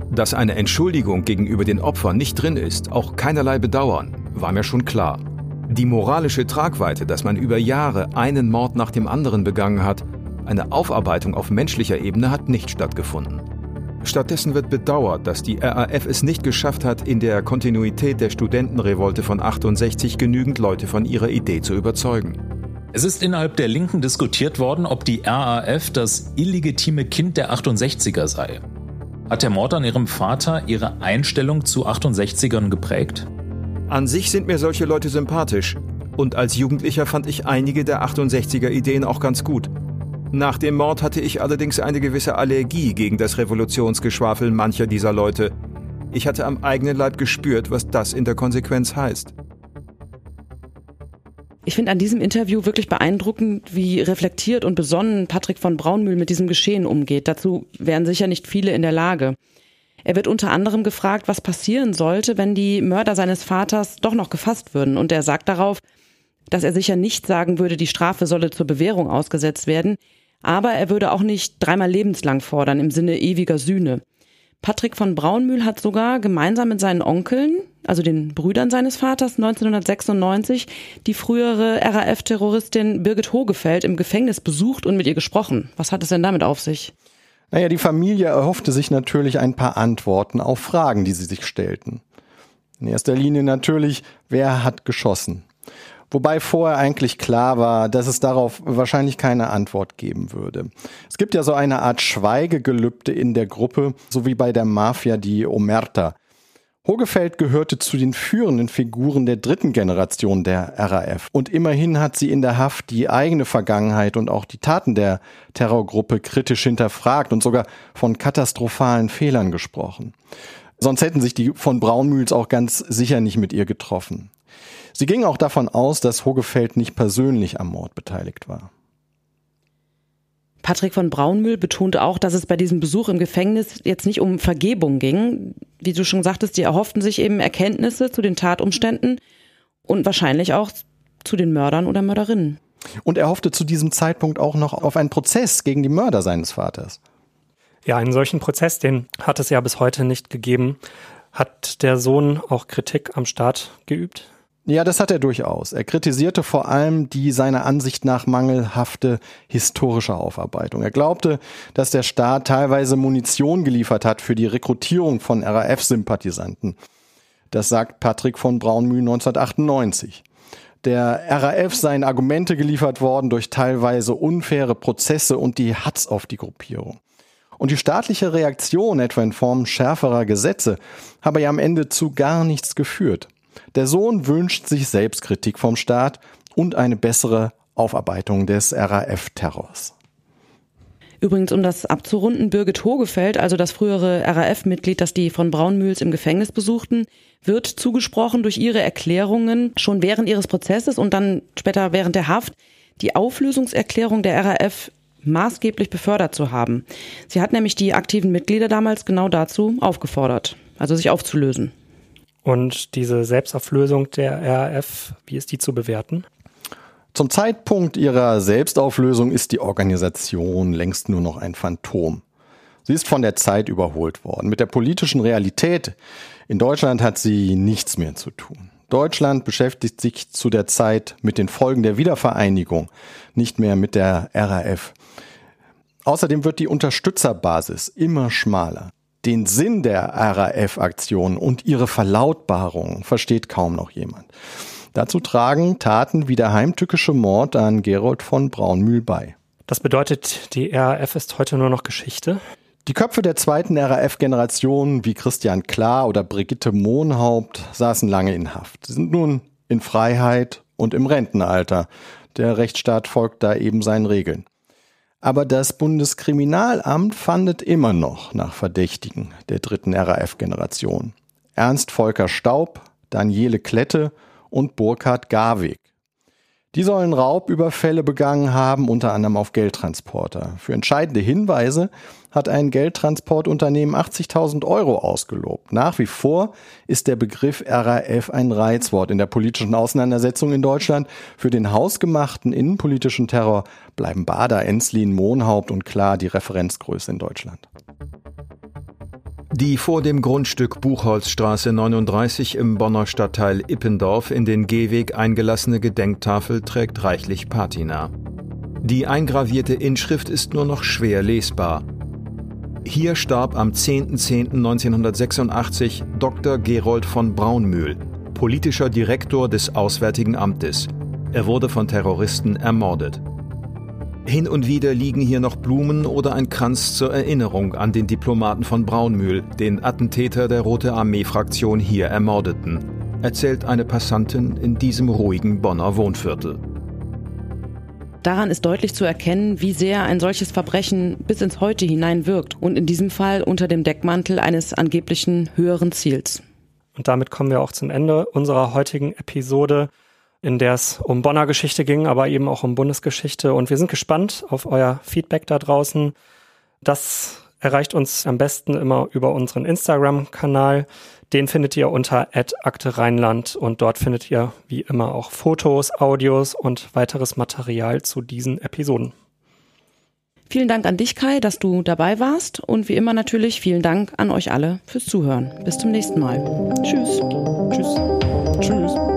Dass 0.10 0.34
eine 0.34 0.56
Entschuldigung 0.56 1.24
gegenüber 1.24 1.66
den 1.66 1.80
Opfern 1.80 2.18
nicht 2.18 2.34
drin 2.34 2.58
ist, 2.58 2.92
auch 2.92 3.16
keinerlei 3.16 3.60
Bedauern, 3.60 4.16
war 4.34 4.52
mir 4.52 4.64
schon 4.64 4.86
klar. 4.86 5.20
Die 5.70 5.86
moralische 5.86 6.48
Tragweite, 6.48 7.06
dass 7.06 7.24
man 7.24 7.36
über 7.36 7.58
Jahre 7.58 8.16
einen 8.16 8.50
Mord 8.50 8.76
nach 8.76 8.90
dem 8.90 9.08
anderen 9.08 9.44
begangen 9.44 9.84
hat, 9.84 10.04
eine 10.46 10.72
Aufarbeitung 10.72 11.36
auf 11.36 11.52
menschlicher 11.52 12.00
Ebene 12.00 12.32
hat 12.32 12.50
nicht 12.50 12.72
stattgefunden. 12.72 13.42
Stattdessen 14.08 14.54
wird 14.54 14.70
bedauert, 14.70 15.28
dass 15.28 15.44
die 15.44 15.58
RAF 15.58 16.06
es 16.06 16.24
nicht 16.24 16.44
geschafft 16.44 16.84
hat, 16.86 17.08
in 17.08 17.20
der 17.20 17.42
Kontinuität 17.42 18.20
der 18.22 18.30
Studentenrevolte 18.30 19.24
von 19.24 19.40
68 19.40 20.18
genügend 20.18 20.58
Leute 20.58 20.88
von 20.88 21.06
ihrer 21.06 21.30
Idee 21.30 21.62
zu 21.62 21.74
überzeugen. 21.74 22.34
Es 22.94 23.04
ist 23.04 23.22
innerhalb 23.22 23.58
der 23.58 23.68
Linken 23.68 24.02
diskutiert 24.02 24.60
worden, 24.60 24.86
ob 24.86 25.06
die 25.06 25.22
RAF 25.24 25.92
das 25.92 26.34
illegitime 26.36 27.06
Kind 27.06 27.38
der 27.38 27.54
68er 27.54 28.28
sei. 28.28 28.62
Hat 29.30 29.44
der 29.44 29.50
Mord 29.50 29.74
an 29.74 29.84
ihrem 29.84 30.08
Vater 30.08 30.64
ihre 30.68 31.02
Einstellung 31.02 31.66
zu 31.66 31.86
68ern 31.86 32.70
geprägt? 32.70 33.28
An 33.90 34.08
sich 34.08 34.32
sind 34.32 34.48
mir 34.48 34.58
solche 34.58 34.86
Leute 34.86 35.10
sympathisch. 35.10 35.76
Und 36.16 36.36
als 36.36 36.56
Jugendlicher 36.56 37.06
fand 37.06 37.28
ich 37.28 37.46
einige 37.46 37.86
der 37.86 38.04
68er 38.04 38.70
Ideen 38.70 39.04
auch 39.04 39.20
ganz 39.20 39.44
gut. 39.44 39.70
Nach 40.32 40.58
dem 40.58 40.76
Mord 40.76 41.02
hatte 41.04 41.22
ich 41.22 41.42
allerdings 41.42 41.80
eine 41.80 42.02
gewisse 42.02 42.36
Allergie 42.36 42.94
gegen 42.94 43.18
das 43.18 43.38
Revolutionsgeschwafel 43.38 44.52
mancher 44.52 44.86
dieser 44.86 45.14
Leute. 45.14 45.52
Ich 46.12 46.28
hatte 46.28 46.46
am 46.46 46.64
eigenen 46.64 46.98
Leib 46.98 47.18
gespürt, 47.18 47.72
was 47.72 47.88
das 47.88 48.12
in 48.12 48.26
der 48.26 48.36
Konsequenz 48.36 48.96
heißt. 48.96 49.34
Ich 51.64 51.76
finde 51.76 51.92
an 51.92 52.00
diesem 52.00 52.22
Interview 52.22 52.66
wirklich 52.66 52.88
beeindruckend, 52.88 53.76
wie 53.76 54.02
reflektiert 54.02 54.66
und 54.66 54.76
besonnen 54.76 55.28
Patrick 55.28 55.60
von 55.60 55.78
Braunmühl 55.78 56.16
mit 56.16 56.30
diesem 56.30 56.48
Geschehen 56.48 56.86
umgeht. 56.86 57.28
Dazu 57.28 57.66
wären 57.78 58.06
sicher 58.06 58.28
nicht 58.28 58.48
viele 58.48 58.72
in 58.72 58.82
der 58.82 58.94
Lage. 58.94 59.36
Er 60.04 60.16
wird 60.16 60.28
unter 60.28 60.52
anderem 60.52 60.84
gefragt, 60.84 61.28
was 61.28 61.42
passieren 61.42 61.94
sollte, 61.94 62.38
wenn 62.38 62.56
die 62.56 62.82
Mörder 62.82 63.16
seines 63.16 63.44
Vaters 63.44 63.98
doch 63.98 64.14
noch 64.14 64.30
gefasst 64.30 64.74
würden. 64.74 64.98
Und 64.98 65.12
er 65.12 65.24
sagt 65.24 65.50
darauf, 65.50 65.80
dass 66.50 66.64
er 66.64 66.72
sicher 66.72 66.96
nicht 66.96 67.28
sagen 67.28 67.60
würde, 67.60 67.78
die 67.78 67.88
Strafe 67.88 68.28
solle 68.28 68.50
zur 68.50 68.66
Bewährung 68.66 69.10
ausgesetzt 69.10 69.68
werden, 69.68 69.98
aber 70.42 70.72
er 70.72 70.90
würde 70.90 71.12
auch 71.12 71.22
nicht 71.22 71.56
dreimal 71.60 71.90
lebenslang 71.90 72.42
fordern 72.42 72.80
im 72.80 72.92
Sinne 72.92 73.20
ewiger 73.20 73.58
Sühne. 73.58 74.02
Patrick 74.62 74.98
von 74.98 75.16
Braunmühl 75.16 75.64
hat 75.64 75.80
sogar 75.80 76.20
gemeinsam 76.20 76.70
mit 76.70 76.80
seinen 76.80 77.02
Onkeln, 77.02 77.60
also 77.86 78.02
den 78.02 78.34
Brüdern 78.34 78.70
seines 78.70 78.98
Vaters, 78.98 79.38
1996 79.38 80.68
die 81.06 81.14
frühere 81.14 81.80
RAF-Terroristin 81.82 83.04
Birgit 83.04 83.34
Hogefeld 83.34 83.84
im 83.84 83.96
Gefängnis 83.96 84.42
besucht 84.42 84.86
und 84.86 84.98
mit 84.98 85.08
ihr 85.08 85.14
gesprochen. 85.14 85.70
Was 85.78 85.92
hat 85.92 86.04
es 86.04 86.10
denn 86.10 86.24
damit 86.24 86.44
auf 86.44 86.60
sich? 86.60 86.94
Naja, 87.52 87.70
die 87.70 87.78
Familie 87.78 88.26
erhoffte 88.26 88.72
sich 88.72 88.92
natürlich 88.92 89.40
ein 89.40 89.54
paar 89.54 89.78
Antworten 89.78 90.42
auf 90.42 90.60
Fragen, 90.60 91.06
die 91.06 91.14
sie 91.14 91.26
sich 91.26 91.46
stellten. 91.46 92.02
In 92.80 92.88
erster 92.88 93.16
Linie 93.16 93.44
natürlich, 93.44 94.04
wer 94.28 94.64
hat 94.64 94.86
geschossen? 94.86 95.44
Wobei 96.10 96.40
vorher 96.40 96.78
eigentlich 96.78 97.18
klar 97.18 97.58
war, 97.58 97.90
dass 97.90 98.08
es 98.08 98.20
darauf 98.20 98.62
wahrscheinlich 98.64 99.18
keine 99.18 99.50
Antwort 99.50 99.98
geben 99.98 100.32
würde. 100.32 100.70
Es 101.10 101.18
gibt 101.18 101.36
ja 101.36 101.44
so 101.44 101.54
eine 101.54 101.82
Art 101.82 102.02
Schweigegelübde 102.02 103.12
in 103.12 103.34
der 103.34 103.46
Gruppe, 103.46 103.94
so 104.10 104.26
wie 104.26 104.36
bei 104.36 104.54
der 104.54 104.66
Mafia 104.66 105.18
die 105.18 105.46
Omerta. 105.46 106.16
Hogefeld 106.88 107.38
gehörte 107.38 107.80
zu 107.80 107.98
den 107.98 108.14
führenden 108.14 108.70
Figuren 108.70 109.26
der 109.26 109.36
dritten 109.36 109.74
Generation 109.74 110.46
der 110.46 110.74
RAF. 110.78 111.28
Und 111.34 111.50
immerhin 111.50 112.00
hat 112.00 112.16
sie 112.16 112.32
in 112.32 112.42
der 112.42 112.58
Haft 112.58 112.92
die 112.92 113.10
eigene 113.10 113.44
Vergangenheit 113.44 114.16
und 114.16 114.30
auch 114.30 114.46
die 114.46 114.60
Taten 114.60 114.96
der 114.96 115.20
Terrorgruppe 115.54 116.22
kritisch 116.22 116.64
hinterfragt 116.64 117.34
und 117.34 117.44
sogar 117.44 117.66
von 117.94 118.18
katastrophalen 118.18 119.10
Fehlern 119.10 119.52
gesprochen. 119.52 120.14
Sonst 120.80 121.02
hätten 121.02 121.20
sich 121.20 121.34
die 121.34 121.52
von 121.54 121.82
Braunmühls 121.82 122.32
auch 122.32 122.48
ganz 122.48 122.78
sicher 122.78 123.20
nicht 123.20 123.36
mit 123.36 123.52
ihr 123.52 123.66
getroffen. 123.66 124.32
Sie 124.98 125.06
ging 125.06 125.26
auch 125.26 125.38
davon 125.38 125.70
aus, 125.70 126.00
dass 126.00 126.26
Hogefeld 126.26 126.76
nicht 126.76 126.96
persönlich 126.96 127.60
am 127.60 127.68
Mord 127.68 127.94
beteiligt 127.94 128.50
war. 128.50 128.72
Patrick 130.64 130.96
von 130.96 131.12
Braunmühl 131.12 131.56
betonte 131.56 132.02
auch, 132.02 132.18
dass 132.18 132.34
es 132.34 132.48
bei 132.48 132.58
diesem 132.58 132.80
Besuch 132.80 133.08
im 133.08 133.20
Gefängnis 133.20 133.80
jetzt 133.84 134.08
nicht 134.08 134.22
um 134.22 134.40
Vergebung 134.40 134.98
ging. 134.98 135.54
Wie 135.78 135.94
du 135.94 136.04
schon 136.04 136.24
sagtest, 136.24 136.58
die 136.58 136.64
erhofften 136.64 137.04
sich 137.04 137.20
eben 137.20 137.40
Erkenntnisse 137.40 138.10
zu 138.10 138.24
den 138.24 138.36
Tatumständen 138.36 139.22
und 139.84 140.04
wahrscheinlich 140.08 140.56
auch 140.56 140.72
zu 141.24 141.36
den 141.36 141.54
Mördern 141.54 141.86
oder 141.86 142.02
Mörderinnen. 142.02 142.60
Und 143.04 143.20
er 143.20 143.30
hoffte 143.30 143.52
zu 143.52 143.66
diesem 143.66 143.92
Zeitpunkt 143.92 144.40
auch 144.40 144.56
noch 144.56 144.74
auf 144.74 144.98
einen 144.98 145.12
Prozess 145.12 145.64
gegen 145.64 145.84
die 145.84 145.90
Mörder 145.90 146.24
seines 146.24 146.54
Vaters. 146.54 147.02
Ja, 147.86 147.98
einen 147.98 148.14
solchen 148.14 148.40
Prozess, 148.40 148.80
den 148.80 149.10
hat 149.22 149.40
es 149.40 149.52
ja 149.52 149.62
bis 149.62 149.80
heute 149.80 150.06
nicht 150.06 150.32
gegeben. 150.32 150.80
Hat 151.34 151.84
der 151.84 151.98
Sohn 151.98 152.42
auch 152.50 152.66
Kritik 152.66 153.16
am 153.16 153.28
Staat 153.28 153.70
geübt? 153.86 154.32
Ja, 154.70 154.84
das 154.84 155.00
hat 155.00 155.12
er 155.12 155.20
durchaus. 155.20 155.72
Er 155.72 155.86
kritisierte 155.86 156.44
vor 156.44 156.68
allem 156.68 157.10
die 157.10 157.32
seiner 157.32 157.66
Ansicht 157.66 158.04
nach 158.04 158.28
mangelhafte 158.28 159.20
historische 159.48 160.14
Aufarbeitung. 160.14 160.84
Er 160.84 160.92
glaubte, 160.92 161.40
dass 161.74 161.92
der 161.92 162.04
Staat 162.04 162.48
teilweise 162.48 162.98
Munition 162.98 163.64
geliefert 163.64 164.04
hat 164.04 164.20
für 164.20 164.36
die 164.36 164.46
Rekrutierung 164.46 165.22
von 165.22 165.42
RAF-Sympathisanten. 165.42 166.76
Das 167.50 167.70
sagt 167.70 168.02
Patrick 168.02 168.38
von 168.38 168.60
Braunmühl 168.60 169.00
1998. 169.00 170.26
Der 170.84 171.22
RAF 171.30 171.74
seien 171.74 172.04
Argumente 172.04 172.58
geliefert 172.58 173.00
worden 173.00 173.30
durch 173.30 173.50
teilweise 173.50 174.16
unfaire 174.16 174.76
Prozesse 174.76 175.38
und 175.38 175.60
die 175.60 175.76
Hatz 175.76 176.08
auf 176.08 176.26
die 176.26 176.36
Gruppierung. 176.36 177.00
Und 177.58 177.72
die 177.72 177.78
staatliche 177.78 178.34
Reaktion, 178.34 179.00
etwa 179.00 179.24
in 179.24 179.32
Form 179.32 179.66
schärferer 179.66 180.26
Gesetze, 180.26 180.78
habe 181.22 181.40
ja 181.40 181.48
am 181.48 181.58
Ende 181.58 181.88
zu 181.88 182.12
gar 182.12 182.44
nichts 182.44 182.76
geführt. 182.76 183.30
Der 183.76 183.88
Sohn 183.88 184.28
wünscht 184.28 184.68
sich 184.68 184.88
Selbstkritik 184.88 185.60
vom 185.60 185.76
Staat 185.76 186.20
und 186.56 186.76
eine 186.76 186.96
bessere 186.96 187.54
Aufarbeitung 187.76 188.48
des 188.48 188.74
RAF-Terrors. 188.74 189.94
Übrigens, 191.20 191.52
um 191.52 191.64
das 191.64 191.86
abzurunden, 191.86 192.52
Birgit 192.52 192.84
Hogefeld, 192.84 193.38
also 193.38 193.58
das 193.58 193.72
frühere 193.72 194.24
RAF-Mitglied, 194.26 195.02
das 195.02 195.14
die 195.14 195.30
von 195.30 195.50
Braunmühls 195.50 196.02
im 196.02 196.12
Gefängnis 196.12 196.52
besuchten, 196.52 197.06
wird 197.44 197.66
zugesprochen 197.66 198.44
durch 198.44 198.58
ihre 198.58 198.82
Erklärungen 198.82 199.74
schon 199.78 200.04
während 200.04 200.30
ihres 200.30 200.48
Prozesses 200.48 201.00
und 201.00 201.14
dann 201.14 201.42
später 201.58 201.92
während 201.92 202.16
der 202.16 202.28
Haft 202.28 202.54
die 203.02 203.16
Auflösungserklärung 203.16 204.22
der 204.22 204.46
RAF 204.46 204.92
maßgeblich 205.24 205.90
befördert 205.90 206.36
zu 206.36 206.52
haben. 206.52 206.86
Sie 207.28 207.42
hat 207.42 207.52
nämlich 207.52 207.76
die 207.76 207.94
aktiven 207.94 208.32
Mitglieder 208.32 208.68
damals 208.68 209.06
genau 209.06 209.28
dazu 209.28 209.76
aufgefordert, 209.82 210.56
also 210.78 210.96
sich 210.96 211.10
aufzulösen. 211.10 211.72
Und 212.48 212.96
diese 212.96 213.26
Selbstauflösung 213.26 214.10
der 214.12 214.42
RAF, 214.42 215.14
wie 215.26 215.36
ist 215.36 215.52
die 215.52 215.58
zu 215.58 215.74
bewerten? 215.74 216.24
Zum 217.14 217.30
Zeitpunkt 217.30 217.98
ihrer 217.98 218.40
Selbstauflösung 218.40 219.32
ist 219.32 219.52
die 219.52 219.60
Organisation 219.60 220.72
längst 220.72 221.10
nur 221.10 221.20
noch 221.20 221.36
ein 221.36 221.56
Phantom. 221.56 222.22
Sie 222.84 222.94
ist 222.94 223.06
von 223.06 223.22
der 223.22 223.36
Zeit 223.36 223.68
überholt 223.68 224.24
worden. 224.24 224.48
Mit 224.48 224.62
der 224.62 224.66
politischen 224.66 225.20
Realität 225.20 225.98
in 226.48 226.58
Deutschland 226.58 227.02
hat 227.02 227.18
sie 227.18 227.58
nichts 227.58 227.98
mehr 227.98 228.16
zu 228.16 228.32
tun. 228.32 228.70
Deutschland 228.88 229.44
beschäftigt 229.44 230.00
sich 230.00 230.32
zu 230.32 230.50
der 230.50 230.68
Zeit 230.68 231.18
mit 231.22 231.38
den 231.38 231.50
Folgen 231.50 231.84
der 231.84 231.98
Wiedervereinigung, 231.98 232.90
nicht 233.36 233.60
mehr 233.60 233.76
mit 233.76 233.94
der 233.94 234.30
RAF. 234.34 234.94
Außerdem 236.06 236.46
wird 236.46 236.60
die 236.60 236.70
Unterstützerbasis 236.70 237.90
immer 237.90 238.32
schmaler. 238.32 238.92
Den 239.28 239.46
Sinn 239.46 239.84
der 239.84 240.04
RAF-Aktion 240.14 241.36
und 241.36 241.66
ihre 241.66 241.88
Verlautbarung 241.88 243.04
versteht 243.04 243.50
kaum 243.50 243.76
noch 243.76 243.92
jemand. 243.92 244.24
Dazu 244.94 245.20
tragen 245.20 245.80
Taten 245.80 246.30
wie 246.30 246.38
der 246.38 246.54
heimtückische 246.54 247.12
Mord 247.12 247.58
an 247.58 247.82
Gerold 247.82 248.24
von 248.24 248.50
Braunmühl 248.50 249.02
bei. 249.02 249.36
Das 249.66 249.82
bedeutet, 249.82 250.56
die 250.56 250.70
RAF 250.70 251.18
ist 251.18 251.40
heute 251.40 251.58
nur 251.58 251.70
noch 251.70 251.84
Geschichte? 251.84 252.40
Die 252.88 252.94
Köpfe 252.94 253.22
der 253.22 253.36
zweiten 253.36 253.78
RAF-Generation 253.78 255.04
wie 255.04 255.14
Christian 255.14 255.64
Klar 255.64 256.08
oder 256.08 256.24
Brigitte 256.24 256.72
Mohnhaupt 256.72 257.66
saßen 257.74 258.08
lange 258.08 258.34
in 258.34 258.56
Haft. 258.56 258.88
Sie 258.88 258.94
sind 258.94 259.12
nun 259.12 259.42
in 259.68 259.82
Freiheit 259.82 260.64
und 260.78 260.94
im 260.94 261.06
Rentenalter. 261.06 261.90
Der 262.38 262.58
Rechtsstaat 262.58 263.10
folgt 263.10 263.44
da 263.44 263.56
eben 263.56 263.82
seinen 263.82 264.06
Regeln. 264.06 264.46
Aber 265.28 265.44
das 265.44 265.78
Bundeskriminalamt 265.78 267.14
fandet 267.14 267.62
immer 267.62 267.92
noch 267.92 268.34
nach 268.34 268.54
Verdächtigen 268.54 269.34
der 269.50 269.60
dritten 269.60 269.94
RAF-Generation. 269.94 271.12
Ernst 271.54 271.92
Volker 271.92 272.30
Staub, 272.30 272.80
Daniele 273.10 273.60
Klette 273.60 274.14
und 274.50 274.78
Burkhard 274.78 275.30
Garwig. 275.30 275.80
Die 276.76 276.84
sollen 276.84 277.14
Raubüberfälle 277.14 278.04
begangen 278.04 278.54
haben, 278.54 278.90
unter 278.90 279.14
anderem 279.14 279.38
auf 279.38 279.54
Geldtransporter. 279.54 280.54
Für 280.58 280.74
entscheidende 280.74 281.22
Hinweise 281.22 281.90
hat 282.30 282.50
ein 282.50 282.72
Geldtransportunternehmen 282.72 283.96
80.000 283.96 284.66
Euro 284.66 285.00
ausgelobt. 285.00 285.72
Nach 285.72 285.98
wie 285.98 286.06
vor 286.06 286.54
ist 286.86 287.08
der 287.08 287.16
Begriff 287.16 287.64
RAF 287.66 288.30
ein 288.30 288.52
Reizwort 288.52 289.12
in 289.12 289.18
der 289.18 289.26
politischen 289.26 289.74
Auseinandersetzung 289.74 290.52
in 290.52 290.62
Deutschland. 290.62 291.08
Für 291.38 291.50
den 291.50 291.72
hausgemachten 291.72 292.54
innenpolitischen 292.54 293.28
Terror 293.28 293.64
bleiben 293.96 294.26
Bader, 294.26 294.66
Enslin, 294.66 295.14
Mohnhaupt 295.14 295.72
und 295.72 295.86
klar 295.86 296.18
die 296.18 296.28
Referenzgröße 296.28 297.12
in 297.12 297.18
Deutschland. 297.18 297.70
Die 299.60 299.78
vor 299.78 300.04
dem 300.04 300.22
Grundstück 300.22 300.82
Buchholzstraße 300.82 301.74
39 301.74 302.58
im 302.58 302.78
Bonner 302.78 303.08
Stadtteil 303.08 303.64
Ippendorf 303.68 304.30
in 304.30 304.46
den 304.46 304.68
Gehweg 304.68 305.18
eingelassene 305.18 305.80
Gedenktafel 305.80 306.62
trägt 306.62 307.04
reichlich 307.04 307.50
Patina. 307.50 308.12
Die 308.84 309.08
eingravierte 309.08 309.74
Inschrift 309.74 310.30
ist 310.30 310.54
nur 310.54 310.66
noch 310.66 310.84
schwer 310.84 311.24
lesbar. 311.24 311.84
Hier 312.86 313.16
starb 313.16 313.58
am 313.58 313.72
10.10.1986 313.72 316.04
Dr. 316.20 316.60
Gerold 316.60 317.08
von 317.08 317.34
Braunmühl, 317.34 317.96
politischer 318.36 318.92
Direktor 318.92 319.50
des 319.50 319.74
Auswärtigen 319.74 320.36
Amtes. 320.36 320.88
Er 321.32 321.48
wurde 321.48 321.68
von 321.68 321.88
Terroristen 321.88 322.58
ermordet. 322.58 323.20
Hin 324.28 324.46
und 324.46 324.68
wieder 324.68 324.94
liegen 324.94 325.22
hier 325.22 325.40
noch 325.40 325.56
Blumen 325.56 326.06
oder 326.06 326.36
ein 326.36 326.50
Kranz 326.50 326.98
zur 326.98 327.14
Erinnerung 327.14 327.76
an 327.76 327.94
den 327.94 328.08
Diplomaten 328.08 328.66
von 328.66 328.86
Braunmühl, 328.86 329.42
den 329.58 329.82
Attentäter 329.82 330.50
der 330.50 330.60
Rote 330.60 330.92
Armee-Fraktion 330.92 331.80
hier 331.80 332.08
ermordeten, 332.08 332.84
erzählt 333.22 333.64
eine 333.64 333.86
Passantin 333.86 334.58
in 334.58 334.78
diesem 334.78 335.08
ruhigen 335.08 335.62
Bonner 335.62 335.96
Wohnviertel. 335.96 336.60
Daran 338.22 338.52
ist 338.52 338.66
deutlich 338.66 338.94
zu 338.94 339.06
erkennen, 339.06 339.62
wie 339.62 339.72
sehr 339.72 340.04
ein 340.04 340.20
solches 340.20 340.52
Verbrechen 340.52 341.20
bis 341.26 341.42
ins 341.42 341.62
Heute 341.62 341.86
hinein 341.86 342.28
wirkt 342.28 342.62
und 342.62 342.78
in 342.78 342.86
diesem 342.86 343.10
Fall 343.10 343.42
unter 343.42 343.70
dem 343.70 343.86
Deckmantel 343.86 344.40
eines 344.40 344.74
angeblichen 344.74 345.50
höheren 345.56 345.94
Ziels. 345.94 346.44
Und 346.98 347.08
damit 347.08 347.32
kommen 347.32 347.50
wir 347.50 347.62
auch 347.62 347.72
zum 347.72 347.90
Ende 347.92 348.26
unserer 348.26 348.74
heutigen 348.74 349.14
Episode 349.14 349.88
in 350.42 350.60
der 350.60 350.74
es 350.74 351.00
um 351.00 351.22
Bonner 351.22 351.46
Geschichte 351.46 351.86
ging, 351.86 352.08
aber 352.08 352.28
eben 352.28 352.48
auch 352.48 352.64
um 352.64 352.76
Bundesgeschichte. 352.76 353.54
Und 353.54 353.70
wir 353.70 353.78
sind 353.78 353.90
gespannt 353.90 354.46
auf 354.50 354.66
euer 354.66 355.00
Feedback 355.04 355.48
da 355.48 355.60
draußen. 355.60 356.14
Das 356.82 357.44
erreicht 357.60 357.94
uns 357.94 358.28
am 358.28 358.38
besten 358.38 358.76
immer 358.76 359.10
über 359.12 359.34
unseren 359.34 359.66
Instagram-Kanal. 359.66 360.86
Den 361.34 361.48
findet 361.48 361.76
ihr 361.76 361.90
unter 361.90 362.30
Akte 362.34 362.98
Rheinland 362.98 363.56
und 363.56 363.82
dort 363.82 363.98
findet 363.98 364.32
ihr 364.32 364.54
wie 364.68 364.82
immer 364.82 365.14
auch 365.14 365.32
Fotos, 365.32 365.92
Audios 365.92 366.56
und 366.56 366.96
weiteres 366.96 367.36
Material 367.36 368.02
zu 368.02 368.22
diesen 368.22 368.62
Episoden. 368.62 369.14
Vielen 370.50 370.70
Dank 370.70 370.86
an 370.86 370.96
dich, 370.96 371.16
Kai, 371.16 371.42
dass 371.42 371.60
du 371.60 371.84
dabei 371.84 372.20
warst 372.20 372.62
und 372.62 372.88
wie 372.88 372.96
immer 372.96 373.12
natürlich 373.14 373.60
vielen 373.60 373.82
Dank 373.82 374.14
an 374.16 374.32
euch 374.32 374.52
alle 374.52 374.80
fürs 374.86 375.06
Zuhören. 375.06 375.52
Bis 375.66 375.78
zum 375.78 375.92
nächsten 375.92 376.22
Mal. 376.22 376.38
Tschüss. 376.84 377.20
Tschüss. 377.72 377.96
Tschüss. 378.62 379.17